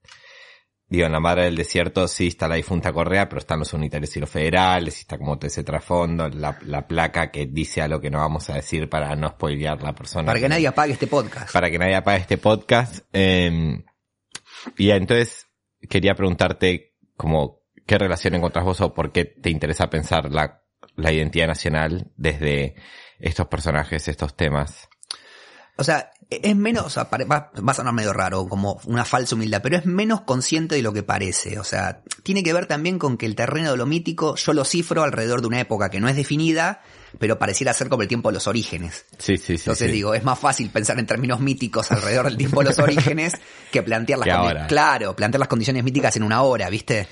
digo, 0.94 1.06
en 1.06 1.12
la 1.12 1.20
madre 1.20 1.44
del 1.44 1.56
desierto 1.56 2.08
sí 2.08 2.28
está 2.28 2.48
la 2.48 2.56
difunta 2.56 2.92
Correa, 2.92 3.28
pero 3.28 3.38
están 3.38 3.58
los 3.58 3.72
unitarios 3.72 4.16
y 4.16 4.20
los 4.20 4.30
federales, 4.30 4.98
está 4.98 5.18
como 5.18 5.36
todo 5.36 5.46
ese 5.46 5.64
trasfondo, 5.64 6.28
la, 6.28 6.58
la 6.62 6.86
placa 6.86 7.30
que 7.30 7.46
dice 7.46 7.82
a 7.82 7.88
lo 7.88 8.00
que 8.00 8.10
no 8.10 8.18
vamos 8.18 8.50
a 8.50 8.54
decir 8.54 8.88
para 8.88 9.14
no 9.16 9.28
spoilear 9.30 9.82
la 9.82 9.94
persona. 9.94 10.26
Para 10.26 10.40
que 10.40 10.48
nadie 10.48 10.66
apague 10.66 10.92
este 10.92 11.06
podcast. 11.06 11.52
Para 11.52 11.70
que 11.70 11.78
nadie 11.78 11.94
apague 11.96 12.20
este 12.20 12.38
podcast. 12.38 13.04
Eh, 13.12 13.82
y 14.76 14.90
entonces 14.90 15.46
quería 15.88 16.14
preguntarte 16.14 16.94
como 17.16 17.62
qué 17.86 17.98
relación 17.98 18.34
encontrás 18.34 18.64
vos 18.64 18.80
o 18.80 18.94
por 18.94 19.12
qué 19.12 19.24
te 19.24 19.50
interesa 19.50 19.90
pensar 19.90 20.30
la, 20.30 20.62
la 20.96 21.12
identidad 21.12 21.46
nacional 21.46 22.10
desde 22.16 22.74
estos 23.18 23.46
personajes, 23.48 24.08
estos 24.08 24.36
temas. 24.36 24.88
O 25.76 25.84
sea, 25.84 26.10
es 26.30 26.54
menos, 26.56 26.86
o 26.86 26.90
sea, 26.90 27.10
pare- 27.10 27.24
va, 27.24 27.50
va 27.56 27.72
a 27.72 27.74
sonar 27.74 27.92
medio 27.92 28.12
raro, 28.12 28.46
como 28.48 28.80
una 28.84 29.04
falsa 29.04 29.34
humildad, 29.34 29.60
pero 29.62 29.76
es 29.76 29.86
menos 29.86 30.20
consciente 30.22 30.74
de 30.76 30.82
lo 30.82 30.92
que 30.92 31.02
parece. 31.02 31.58
O 31.58 31.64
sea, 31.64 32.02
tiene 32.22 32.42
que 32.42 32.52
ver 32.52 32.66
también 32.66 32.98
con 32.98 33.16
que 33.16 33.26
el 33.26 33.34
terreno 33.34 33.72
de 33.72 33.76
lo 33.76 33.86
mítico 33.86 34.36
yo 34.36 34.52
lo 34.52 34.64
cifro 34.64 35.02
alrededor 35.02 35.40
de 35.40 35.48
una 35.48 35.60
época 35.60 35.90
que 35.90 36.00
no 36.00 36.08
es 36.08 36.16
definida, 36.16 36.80
pero 37.18 37.38
pareciera 37.38 37.72
ser 37.74 37.88
como 37.88 38.02
el 38.02 38.08
tiempo 38.08 38.28
de 38.30 38.34
los 38.34 38.46
orígenes. 38.46 39.04
Sí, 39.18 39.36
sí, 39.36 39.44
sí. 39.46 39.52
Entonces 39.54 39.88
sí. 39.88 39.92
digo, 39.92 40.14
es 40.14 40.24
más 40.24 40.38
fácil 40.38 40.70
pensar 40.70 40.98
en 40.98 41.06
términos 41.06 41.40
míticos 41.40 41.90
alrededor 41.92 42.26
del 42.26 42.36
tiempo 42.36 42.60
de 42.62 42.66
los 42.70 42.78
orígenes 42.80 43.34
que 43.72 43.82
plantear 43.82 44.20
las 44.20 44.28
ahora. 44.28 44.66
claro, 44.68 45.14
plantear 45.16 45.40
las 45.40 45.48
condiciones 45.48 45.82
míticas 45.84 46.16
en 46.16 46.22
una 46.22 46.42
hora, 46.42 46.70
¿viste? 46.70 47.06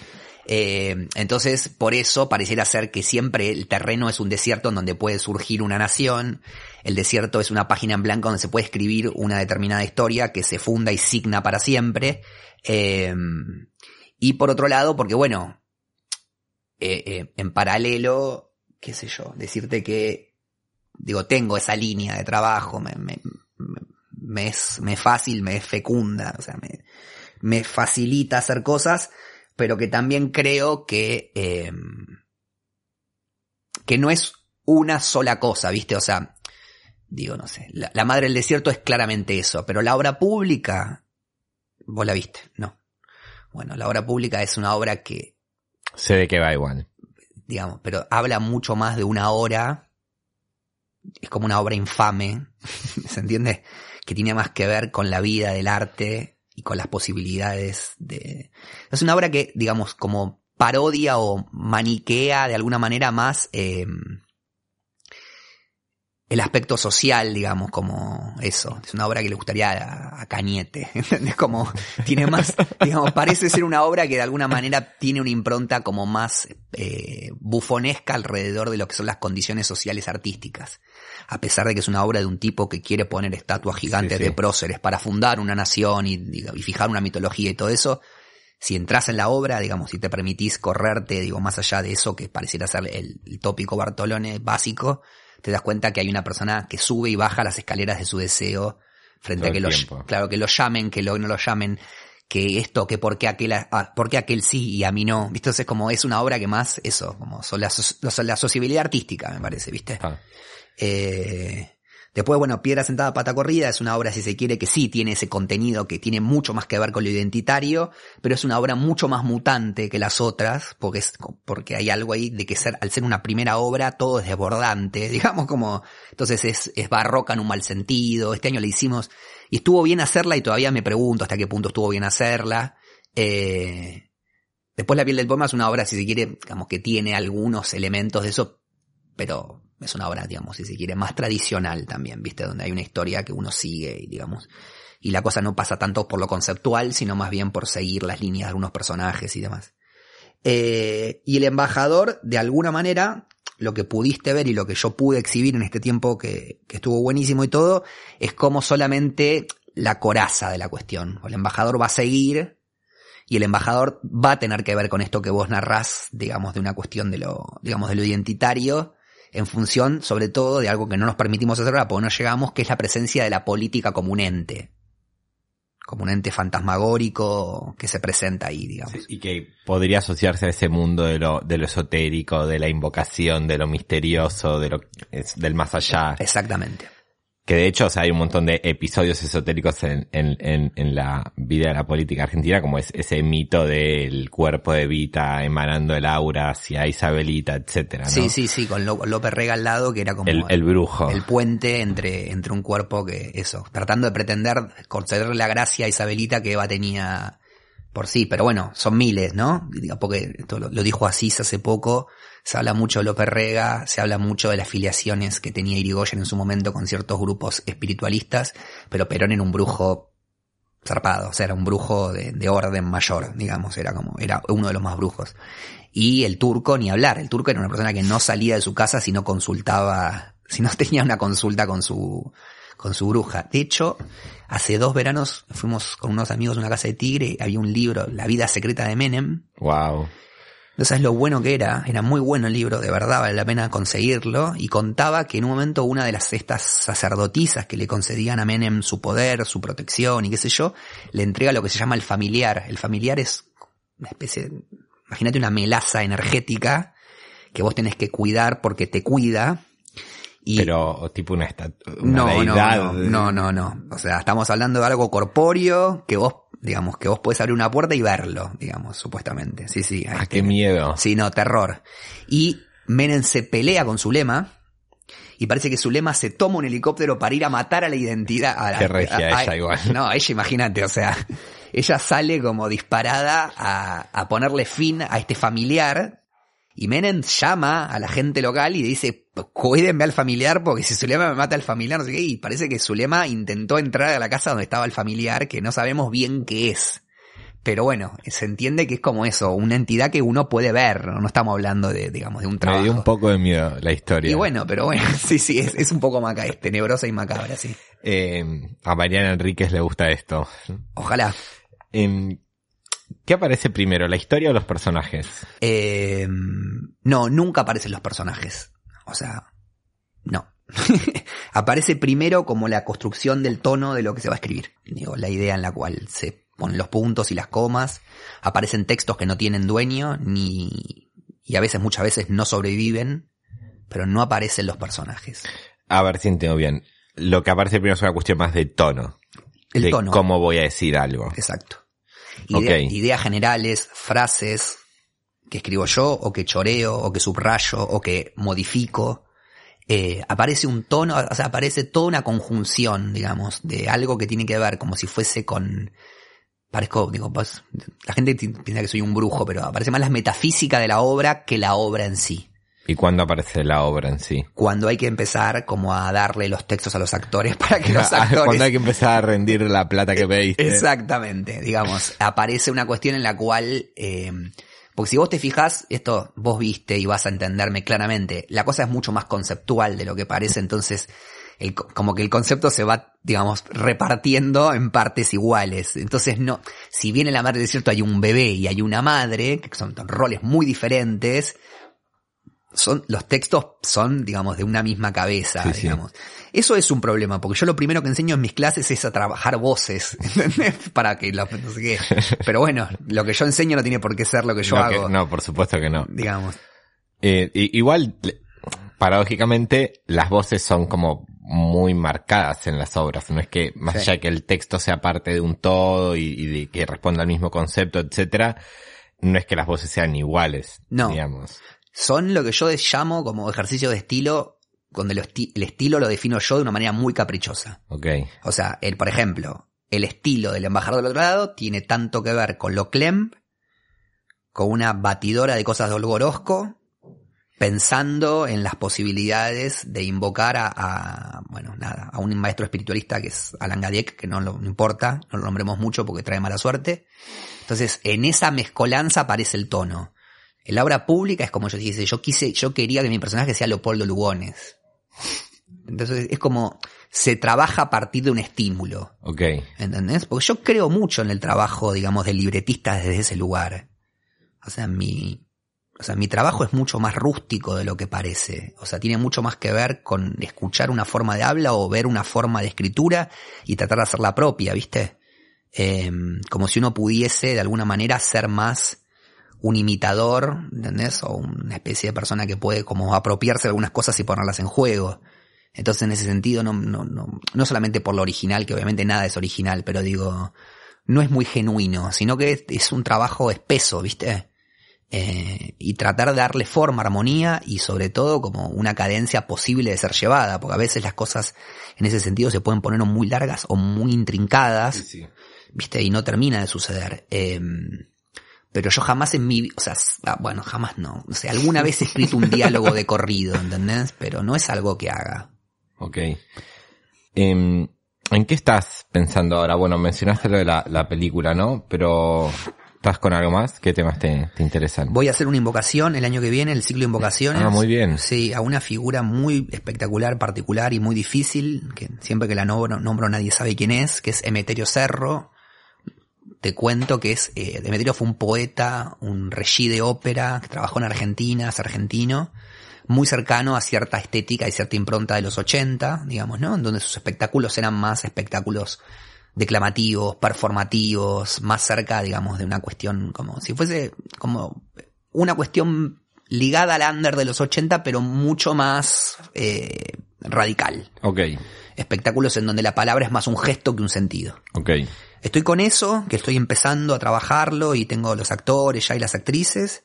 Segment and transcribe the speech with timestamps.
[0.47, 4.95] Eh, entonces, por eso pareciera ser que siempre el terreno es un desierto en donde
[4.97, 6.43] puede surgir una nación.
[6.85, 10.43] El desierto es una página en blanco donde se puede escribir una determinada historia que
[10.43, 12.23] se funda y signa para siempre.
[12.65, 13.15] Eh,
[14.19, 15.63] y por otro lado, porque bueno,
[16.79, 20.37] eh, eh, en paralelo, qué sé yo, decirte que,
[20.99, 23.21] digo, tengo esa línea de trabajo, me,
[24.49, 26.85] es, me es fácil, me es fecunda, o sea, me,
[27.41, 29.11] me facilita hacer cosas,
[29.55, 31.71] pero que también creo que, eh,
[33.87, 34.33] que no es
[34.65, 35.97] una sola cosa, ¿viste?
[35.97, 36.37] O sea,
[37.13, 41.05] digo, no sé, la, la Madre del Desierto es claramente eso, pero la obra pública,
[41.87, 42.81] vos la viste, no.
[43.53, 45.37] Bueno, la obra pública es una obra que,
[45.95, 46.89] Sé de qué va igual.
[47.47, 49.91] digamos, pero habla mucho más de una hora,
[51.21, 52.47] es como una obra infame,
[53.09, 53.63] ¿se entiende?
[54.07, 58.51] Que tiene más que ver con la vida del arte y con las posibilidades de...
[58.91, 63.87] Es una obra que, digamos, como parodia o maniquea de alguna manera más eh,
[66.33, 68.81] el aspecto social, digamos, como eso.
[68.85, 71.35] Es una obra que le gustaría a, a Cañete, ¿entendés?
[71.37, 71.71] Como
[72.07, 76.07] tiene más, digamos, parece ser una obra que de alguna manera tiene una impronta como
[76.07, 80.81] más eh, bufonesca alrededor de lo que son las condiciones sociales artísticas.
[81.29, 84.19] A pesar de que es una obra de un tipo que quiere poner estatuas gigantes
[84.19, 84.31] Sí, sí.
[84.31, 88.01] de próceres para fundar una nación y, y fijar una mitología y todo eso,
[88.65, 92.15] si entras en la obra, digamos, si te permitís correrte, digo, más allá de eso
[92.15, 95.03] que pareciera ser el, el tópico Bartolone básico,
[95.43, 98.19] te das cuenta que hay una persona que sube y baja las escaleras de su
[98.19, 98.79] deseo
[99.21, 100.05] frente Todo a que el lo, tiempo.
[100.07, 101.81] claro, que lo llamen, que lo, no lo llamen,
[102.29, 105.25] que esto, que por qué aquel, ah, por qué aquel sí y a mí no.
[105.31, 105.49] ¿Viste?
[105.49, 109.29] Entonces como es una obra que más, eso, como son la, so- la sociabilidad artística,
[109.31, 109.99] me parece, ¿viste?
[110.01, 110.17] Ah,
[110.77, 111.69] Eh,
[112.15, 115.13] después, bueno, Piedra Sentada, Pata Corrida es una obra, si se quiere, que sí tiene
[115.13, 118.75] ese contenido, que tiene mucho más que ver con lo identitario, pero es una obra
[118.75, 121.13] mucho más mutante que las otras, porque es,
[121.45, 125.09] porque hay algo ahí de que ser, al ser una primera obra, todo es desbordante,
[125.11, 128.35] digamos como, entonces es, es barroca en un mal sentido.
[128.35, 129.11] Este año la hicimos,
[129.51, 132.77] y estuvo bien hacerla, y todavía me pregunto hasta qué punto estuvo bien hacerla.
[133.15, 134.11] Eh,
[134.77, 137.75] después La piel del poema es una obra, si se quiere, digamos que tiene algunos
[137.75, 138.61] elementos de eso,
[139.17, 142.45] pero es una obra, digamos, si se quiere, más tradicional también, ¿viste?
[142.45, 144.49] Donde hay una historia que uno sigue, y, digamos,
[145.01, 148.21] y la cosa no pasa tanto por lo conceptual, sino más bien por seguir las
[148.21, 149.75] líneas de algunos personajes y demás.
[150.45, 154.97] Eh, y el embajador, de alguna manera, lo que pudiste ver y lo que yo
[154.97, 157.85] pude exhibir en este tiempo que, que estuvo buenísimo y todo,
[158.19, 161.21] es como solamente la coraza de la cuestión.
[161.25, 162.59] El embajador va a seguir
[163.27, 166.61] y el embajador va a tener que ver con esto que vos narrás, digamos, de
[166.61, 168.95] una cuestión de lo, digamos, de lo identitario,
[169.33, 172.53] en función, sobre todo, de algo que no nos permitimos hacer ahora, porque no llegamos,
[172.53, 174.71] que es la presencia de la política como un ente.
[175.85, 178.95] Como un ente fantasmagórico que se presenta ahí, digamos.
[179.09, 183.49] y que podría asociarse a ese mundo de lo, de lo esotérico, de la invocación,
[183.49, 186.15] de lo misterioso, de lo, es- del más allá.
[186.19, 186.89] Exactamente.
[187.53, 190.95] Que de hecho, o sea, hay un montón de episodios esotéricos en, en, en, en
[190.95, 195.95] la vida de la política argentina, como es ese mito del cuerpo de Vita emanando
[195.95, 198.11] el aura hacia Isabelita, etcétera, ¿no?
[198.11, 201.11] Sí, sí, sí, con López Rega al lado, que era como El, el brujo.
[201.11, 204.57] el puente entre, entre un cuerpo que, eso, tratando de pretender
[204.89, 207.39] concederle la gracia a Isabelita que Eva tenía
[207.93, 209.69] por sí, pero bueno, son miles, ¿no?
[210.01, 212.09] Porque esto lo, lo dijo Asís hace poco,
[212.45, 216.21] se habla mucho de López Rega, se habla mucho de las filiaciones que tenía Irigoyen
[216.21, 218.55] en su momento con ciertos grupos espiritualistas,
[218.89, 220.13] pero Perón era un brujo
[220.85, 224.67] zarpado, o sea, era un brujo de, de orden mayor, digamos, era como, era uno
[224.69, 225.37] de los más brujos.
[225.93, 228.75] Y el turco, ni hablar, el turco era una persona que no salía de su
[228.75, 232.33] casa si no consultaba, si no tenía una consulta con su,
[232.83, 233.49] con su bruja.
[233.51, 233.97] De hecho,
[234.49, 238.09] hace dos veranos fuimos con unos amigos a una casa de tigre, había un libro,
[238.09, 240.09] La vida secreta de Menem, Wow.
[240.73, 243.71] Entonces lo bueno que era, era muy bueno el libro, de verdad vale la pena
[243.71, 248.41] conseguirlo, y contaba que en un momento una de las estas sacerdotisas que le concedían
[248.41, 250.75] a Menem su poder, su protección y qué sé yo,
[251.13, 252.65] le entrega lo que se llama el familiar.
[252.67, 253.45] El familiar es
[253.99, 254.63] una especie, de,
[255.07, 256.95] imagínate una melaza energética
[257.53, 259.61] que vos tenés que cuidar porque te cuida,
[260.45, 262.93] y Pero tipo una, esta- una no, no, deidad.
[262.93, 263.85] no, no, no, no.
[263.95, 267.71] O sea, estamos hablando de algo corpóreo que vos, digamos, que vos podés abrir una
[267.71, 269.69] puerta y verlo, digamos, supuestamente.
[269.69, 270.05] Sí, sí.
[270.09, 270.97] Ah, qué miedo.
[270.97, 271.83] Sí, no, terror.
[272.29, 274.53] Y Menem se pelea con Zulema
[275.39, 278.55] y parece que Zulema se toma un helicóptero para ir a matar a la identidad.
[278.59, 279.79] A Qué regia a- a- ella igual.
[279.93, 281.17] No, ella imagínate, o sea,
[281.73, 286.22] ella sale como disparada a, a ponerle fin a este familiar
[286.75, 291.29] y Menem llama a la gente local y dice, cuídenme al familiar porque si Zulema
[291.29, 294.29] me mata al familiar, no sé qué, y parece que Zulema intentó entrar a la
[294.31, 297.03] casa donde estaba el familiar, que no sabemos bien qué es.
[297.65, 301.25] Pero bueno, se entiende que es como eso, una entidad que uno puede ver, no
[301.27, 302.83] estamos hablando de, digamos, de un Me trabajo.
[302.83, 304.31] dio un poco de miedo la historia.
[304.33, 307.55] y bueno, pero bueno, sí, sí, es, es un poco maca, es tenebrosa y macabra,
[307.57, 307.73] sí.
[308.03, 308.45] Eh,
[308.83, 310.49] a Mariana Enríquez le gusta esto.
[310.95, 311.33] Ojalá.
[313.25, 315.29] ¿Qué aparece primero, la historia o los personajes?
[315.61, 318.73] Eh, no, nunca aparecen los personajes.
[319.07, 319.53] O sea,
[320.25, 320.49] no.
[321.53, 324.73] Aparece primero como la construcción del tono de lo que se va a escribir.
[324.85, 328.01] Digo, la idea en la cual se ponen los puntos y las comas.
[328.41, 331.11] Aparecen textos que no tienen dueño, ni,
[331.45, 333.31] y a veces, muchas veces no sobreviven,
[333.89, 335.45] pero no aparecen los personajes.
[335.89, 336.85] A ver si entiendo bien.
[337.15, 339.19] Lo que aparece primero es una cuestión más de tono.
[339.75, 340.11] El de tono.
[340.11, 341.31] cómo voy a decir algo.
[341.37, 341.82] Exacto.
[342.49, 342.93] Idea- Ok.
[342.93, 344.79] Ideas generales, frases
[345.51, 349.25] que escribo yo, o que choreo, o que subrayo, o que modifico.
[349.89, 354.47] Eh, aparece un tono, o sea, aparece toda una conjunción, digamos, de algo que tiene
[354.47, 355.91] que ver como si fuese con...
[356.71, 357.63] Parezco, digo, pues,
[358.07, 361.45] la gente piensa que soy un brujo, pero aparece más la metafísica de la obra
[361.45, 362.49] que la obra en sí.
[362.87, 364.45] ¿Y cuándo aparece la obra en sí?
[364.55, 368.13] Cuando hay que empezar como a darle los textos a los actores para que los
[368.13, 368.45] actores...
[368.45, 370.67] Cuando hay que empezar a rendir la plata que pediste.
[370.67, 374.33] Exactamente, digamos, aparece una cuestión en la cual, eh,
[374.95, 378.83] porque si vos te fijas, esto vos viste y vas a entenderme claramente, la cosa
[378.83, 381.09] es mucho más conceptual de lo que parece, entonces
[381.59, 385.97] el co- como que el concepto se va, digamos, repartiendo en partes iguales.
[385.97, 389.01] Entonces no, si bien en la madre del desierto hay un bebé y hay una
[389.03, 391.57] madre, que son roles muy diferentes,
[392.75, 395.83] son, los textos son, digamos, de una misma cabeza, Sí, sí.
[395.83, 396.13] digamos.
[396.53, 399.11] Eso es un problema, porque yo lo primero que enseño en mis clases es a
[399.13, 400.75] trabajar voces, ¿entendés?
[400.93, 401.99] Para que lo, no sé qué.
[402.45, 404.89] Pero bueno, lo que yo enseño no tiene por qué ser lo que yo no,
[404.89, 406.07] que- hago, no, por supuesto que no.
[406.09, 406.57] digamos.
[407.23, 408.17] Eh, igual,
[408.99, 413.31] paradójicamente, las voces son como muy marcadas en las obras.
[413.31, 414.01] No es que, más Sí.
[414.03, 417.23] allá de que el texto sea parte de un todo y, y de que responda
[417.23, 418.57] al mismo concepto, etcétera,
[419.21, 421.09] no es que las voces sean iguales, No.
[421.09, 421.61] digamos.
[421.93, 424.59] Son lo que yo llamo como ejercicio de estilo,
[424.91, 427.83] donde lo esti- el estilo lo defino yo de una manera muy caprichosa.
[427.89, 428.07] Ok.
[428.45, 432.33] O sea, el, por ejemplo, el estilo del embajador del otro lado tiene tanto que
[432.33, 433.31] ver con lo Clem,
[434.53, 436.79] con una batidora de cosas de Olgorosco,
[437.59, 443.29] pensando en las posibilidades de invocar a, a, bueno, nada, a un maestro espiritualista que
[443.29, 446.59] es Alan Gadiek, que no, lo, no importa, no lo nombremos mucho porque trae mala
[446.59, 447.07] suerte.
[447.61, 450.13] Entonces, en esa mezcolanza aparece el tono.
[450.65, 453.55] En la obra pública es como yo dije, yo quise, yo quería que mi personaje
[453.55, 454.77] sea Leopoldo Lugones.
[455.89, 456.79] Entonces, es como,
[457.11, 459.17] se trabaja a partir de un estímulo.
[459.21, 459.43] Ok.
[459.79, 460.27] ¿Entendés?
[460.27, 463.91] Porque yo creo mucho en el trabajo, digamos, de libretista desde ese lugar.
[464.65, 465.45] O sea, mi,
[465.99, 468.75] o sea, mi trabajo es mucho más rústico de lo que parece.
[468.79, 472.07] O sea, tiene mucho más que ver con escuchar una forma de habla o ver
[472.07, 473.29] una forma de escritura
[473.65, 475.19] y tratar de hacerla propia, ¿viste?
[475.73, 476.11] Eh,
[476.51, 479.02] como si uno pudiese de alguna manera ser más
[479.63, 481.23] un imitador, ¿entendés?
[481.23, 484.67] O una especie de persona que puede como apropiarse de algunas cosas y ponerlas en
[484.67, 485.21] juego.
[485.73, 489.25] Entonces, en ese sentido, no, no, no, no solamente por lo original, que obviamente nada
[489.25, 490.53] es original, pero digo,
[491.07, 494.51] no es muy genuino, sino que es, es un trabajo espeso, ¿viste?
[495.15, 499.97] Eh, y tratar de darle forma, armonía y sobre todo como una cadencia posible de
[499.99, 501.55] ser llevada, porque a veces las cosas
[501.97, 505.27] en ese sentido se pueden poner muy largas o muy intrincadas, Sí, sí.
[505.73, 506.03] ¿viste?
[506.03, 507.27] Y no termina de suceder.
[507.31, 507.61] Eh,
[508.73, 511.25] pero yo jamás en mi, o sea, ah, bueno, jamás no.
[511.29, 514.15] O sea, alguna vez he escrito un diálogo de corrido, ¿entendés?
[514.19, 515.51] Pero no es algo que haga.
[515.99, 516.19] Ok.
[517.35, 517.87] Em,
[518.31, 519.75] ¿En qué estás pensando ahora?
[519.75, 521.85] Bueno, mencionaste lo de la, la película, ¿no?
[521.87, 522.51] Pero,
[522.95, 523.79] ¿estás con algo más?
[523.79, 525.13] ¿Qué temas te, te interesan?
[525.13, 527.63] Voy a hacer una invocación el año que viene, el ciclo de invocaciones.
[527.63, 528.17] Ah, muy bien.
[528.17, 532.99] Sí, a una figura muy espectacular, particular y muy difícil, que siempre que la nombro,
[532.99, 535.52] nombro nadie sabe quién es, que es Emeterio Cerro.
[536.63, 541.01] Te cuento que es, eh, Demetrio fue un poeta, un regí de ópera, que trabajó
[541.01, 542.53] en Argentina, es argentino,
[543.09, 546.77] muy cercano a cierta estética y cierta impronta de los 80, digamos, ¿no?
[546.77, 549.01] En donde sus espectáculos eran más espectáculos
[549.57, 554.85] declamativos, performativos, más cerca, digamos, de una cuestión como si fuese como
[555.33, 560.13] una cuestión ligada al under de los 80, pero mucho más eh,
[560.45, 561.11] radical.
[561.23, 561.41] Ok,
[561.97, 564.61] Espectáculos en donde la palabra es más un gesto que un sentido.
[564.75, 564.91] ok.
[565.43, 569.35] Estoy con eso, que estoy empezando a trabajarlo y tengo los actores ya y las
[569.35, 570.05] actrices.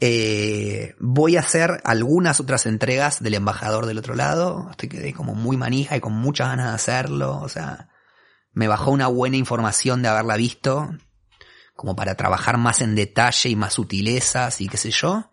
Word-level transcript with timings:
Eh, 0.00 0.94
voy 1.00 1.36
a 1.36 1.40
hacer 1.40 1.80
algunas 1.82 2.38
otras 2.38 2.64
entregas 2.66 3.20
del 3.20 3.34
embajador 3.34 3.86
del 3.86 3.98
otro 3.98 4.14
lado. 4.14 4.68
Estoy 4.70 4.88
quedé 4.88 5.12
como 5.12 5.34
muy 5.34 5.56
manija 5.56 5.96
y 5.96 6.00
con 6.00 6.12
muchas 6.12 6.48
ganas 6.48 6.68
de 6.68 6.74
hacerlo. 6.74 7.40
O 7.40 7.48
sea, 7.48 7.88
me 8.52 8.68
bajó 8.68 8.92
una 8.92 9.08
buena 9.08 9.36
información 9.36 10.00
de 10.02 10.08
haberla 10.08 10.36
visto, 10.36 10.90
como 11.74 11.96
para 11.96 12.14
trabajar 12.14 12.56
más 12.56 12.80
en 12.80 12.94
detalle 12.94 13.50
y 13.50 13.56
más 13.56 13.74
sutilezas 13.74 14.60
y 14.60 14.68
qué 14.68 14.76
sé 14.76 14.92
yo. 14.92 15.28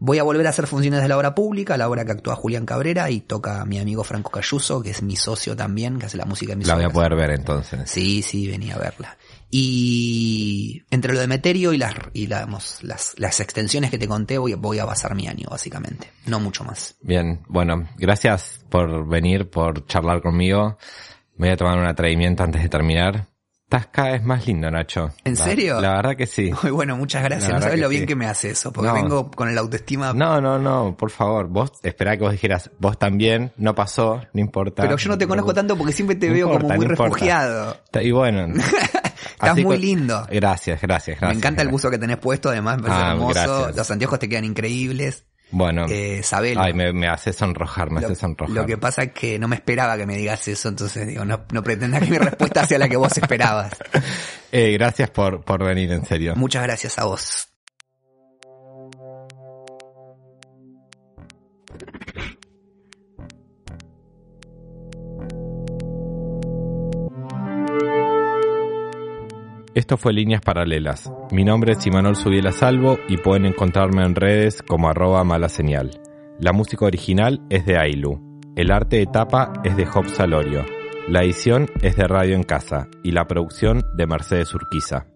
Voy 0.00 0.18
a 0.18 0.22
volver 0.22 0.46
a 0.46 0.50
hacer 0.50 0.66
funciones 0.66 1.02
de 1.02 1.08
la 1.08 1.16
obra 1.16 1.34
pública, 1.34 1.76
la 1.76 1.88
obra 1.88 2.04
que 2.04 2.12
actúa 2.12 2.36
Julián 2.36 2.64
Cabrera 2.66 3.10
y 3.10 3.20
toca 3.20 3.64
mi 3.64 3.78
amigo 3.80 4.04
Franco 4.04 4.30
Cayuso, 4.30 4.80
que 4.82 4.90
es 4.90 5.02
mi 5.02 5.16
socio 5.16 5.56
también, 5.56 5.98
que 5.98 6.06
hace 6.06 6.16
la 6.16 6.24
música 6.24 6.52
de 6.52 6.56
mis 6.56 6.68
La 6.68 6.74
voy 6.76 6.84
a 6.84 6.90
poder 6.90 7.14
ver 7.16 7.30
entonces. 7.30 7.90
Sí, 7.90 8.22
sí, 8.22 8.46
venía 8.46 8.76
a 8.76 8.78
verla. 8.78 9.16
Y 9.50 10.82
entre 10.90 11.12
lo 11.14 11.20
de 11.20 11.26
Meterio 11.26 11.72
y 11.72 11.78
las, 11.78 11.94
y 12.12 12.26
la- 12.26 12.46
las, 12.82 13.14
las 13.16 13.40
extensiones 13.40 13.90
que 13.90 13.98
te 13.98 14.08
conté, 14.08 14.38
voy, 14.38 14.54
voy 14.54 14.78
a 14.78 14.84
basar 14.84 15.14
mi 15.14 15.26
año, 15.26 15.48
básicamente. 15.50 16.10
No 16.26 16.40
mucho 16.40 16.64
más. 16.64 16.96
Bien, 17.00 17.40
bueno, 17.48 17.88
gracias 17.96 18.60
por 18.68 19.06
venir, 19.08 19.48
por 19.50 19.86
charlar 19.86 20.20
conmigo. 20.22 20.78
Me 21.36 21.46
voy 21.48 21.54
a 21.54 21.56
tomar 21.56 21.78
un 21.78 21.86
atrevimiento 21.86 22.42
antes 22.42 22.62
de 22.62 22.68
terminar. 22.68 23.27
Estás 23.70 23.88
cada 23.88 24.12
vez 24.12 24.24
más 24.24 24.46
lindo, 24.46 24.70
Nacho. 24.70 25.10
¿En 25.24 25.34
La- 25.34 25.44
serio? 25.44 25.78
La, 25.78 25.96
verdad 25.96 26.16
que 26.16 26.24
sí. 26.26 26.50
Muy 26.62 26.70
bueno, 26.72 26.96
muchas 26.96 27.22
gracias. 27.22 27.52
No 27.52 27.60
sabes 27.60 27.78
lo 27.78 27.90
bien 27.90 28.04
sí. 28.04 28.06
que 28.06 28.16
me 28.16 28.24
hace 28.24 28.48
eso, 28.52 28.72
porque 28.72 28.88
No. 28.88 28.94
vengo 28.94 29.30
con 29.30 29.46
el 29.50 29.58
autoestima. 29.58 30.14
No, 30.14 30.40
no, 30.40 30.58
no, 30.58 30.96
por 30.96 31.10
favor. 31.10 31.48
Vos, 31.48 31.72
esperá 31.82 32.16
que 32.16 32.22
vos 32.22 32.32
dijeras, 32.32 32.70
vos 32.78 32.98
también, 32.98 33.52
no 33.58 33.74
pasó, 33.74 34.22
no 34.32 34.40
importa. 34.40 34.84
pero 34.84 34.96
yo 34.96 35.10
no 35.10 35.18
te 35.18 35.26
conozco 35.26 35.52
tanto 35.52 35.76
porque 35.76 35.92
siempre 35.92 36.16
te 36.16 36.30
veo 36.30 36.46
importa, 36.46 36.62
como 36.62 36.76
muy 36.76 36.86
importa. 36.86 37.04
refugiado. 37.04 37.76
Y 38.00 38.10
bueno. 38.10 38.54
Estás 39.38 39.50
así 39.50 39.64
muy 39.64 39.76
lindo. 39.78 40.26
Gracias, 40.30 40.80
gracias, 40.80 41.18
gracias. 41.20 41.28
me 41.30 41.36
encanta 41.36 41.60
el 41.62 41.68
buzo 41.68 41.90
que 41.90 41.98
tenés 41.98 42.16
puesto, 42.16 42.48
además 42.48 42.78
me 42.78 42.84
parece 42.88 43.00
Ah, 43.02 43.10
hermoso. 43.12 43.34
gracias. 43.34 43.76
Los 43.76 43.90
anteojos 43.90 44.18
te 44.18 44.28
quedan 44.30 44.44
increíbles. 44.44 45.26
Bueno. 45.50 45.86
Eh, 45.88 46.22
sabelo. 46.22 46.60
Ay, 46.60 46.72
me, 46.74 46.92
me 46.92 47.08
hace 47.08 47.32
sonrojar, 47.32 47.90
me 47.90 48.00
Lo, 48.00 48.06
hace 48.06 48.16
sonrojar. 48.16 48.54
lo 48.54 48.66
que 48.66 48.76
pasa 48.76 49.04
es 49.04 49.12
que 49.12 49.38
no 49.38 49.48
me 49.48 49.56
esperaba 49.56 49.96
que 49.96 50.06
me 50.06 50.16
digas 50.16 50.46
eso, 50.48 50.68
entonces 50.68 51.06
digo, 51.06 51.24
no, 51.24 51.44
no 51.52 51.62
pretendas 51.62 52.02
que 52.02 52.10
mi 52.10 52.18
respuesta 52.18 52.66
sea 52.66 52.78
la 52.78 52.88
que 52.88 52.96
vos 52.96 53.16
esperabas. 53.16 53.72
Eh, 54.50 54.72
gracias 54.72 55.10
por, 55.10 55.44
por 55.44 55.62
venir, 55.62 55.92
en 55.92 56.06
serio. 56.06 56.32
Muchas 56.34 56.62
gracias 56.62 56.98
a 56.98 57.04
vos. 57.04 57.48
Esto 69.78 69.96
fue 69.96 70.12
Líneas 70.12 70.40
Paralelas. 70.40 71.08
Mi 71.30 71.44
nombre 71.44 71.74
es 71.74 71.86
Imanol 71.86 72.16
Subiela 72.16 72.50
Salvo 72.50 72.98
y 73.08 73.16
pueden 73.16 73.46
encontrarme 73.46 74.02
en 74.02 74.16
redes 74.16 74.60
como 74.60 74.88
arroba 74.88 75.22
mala 75.22 75.48
señal. 75.48 75.92
La 76.40 76.52
música 76.52 76.84
original 76.84 77.46
es 77.48 77.64
de 77.64 77.78
Ailu. 77.78 78.42
El 78.56 78.72
arte 78.72 78.96
de 78.96 79.06
tapa 79.06 79.52
es 79.62 79.76
de 79.76 79.86
Job 79.86 80.08
Salorio. 80.08 80.66
La 81.06 81.22
edición 81.22 81.68
es 81.80 81.94
de 81.94 82.08
Radio 82.08 82.34
en 82.34 82.42
Casa 82.42 82.88
y 83.04 83.12
la 83.12 83.28
producción 83.28 83.84
de 83.94 84.08
Mercedes 84.08 84.52
Urquiza. 84.52 85.06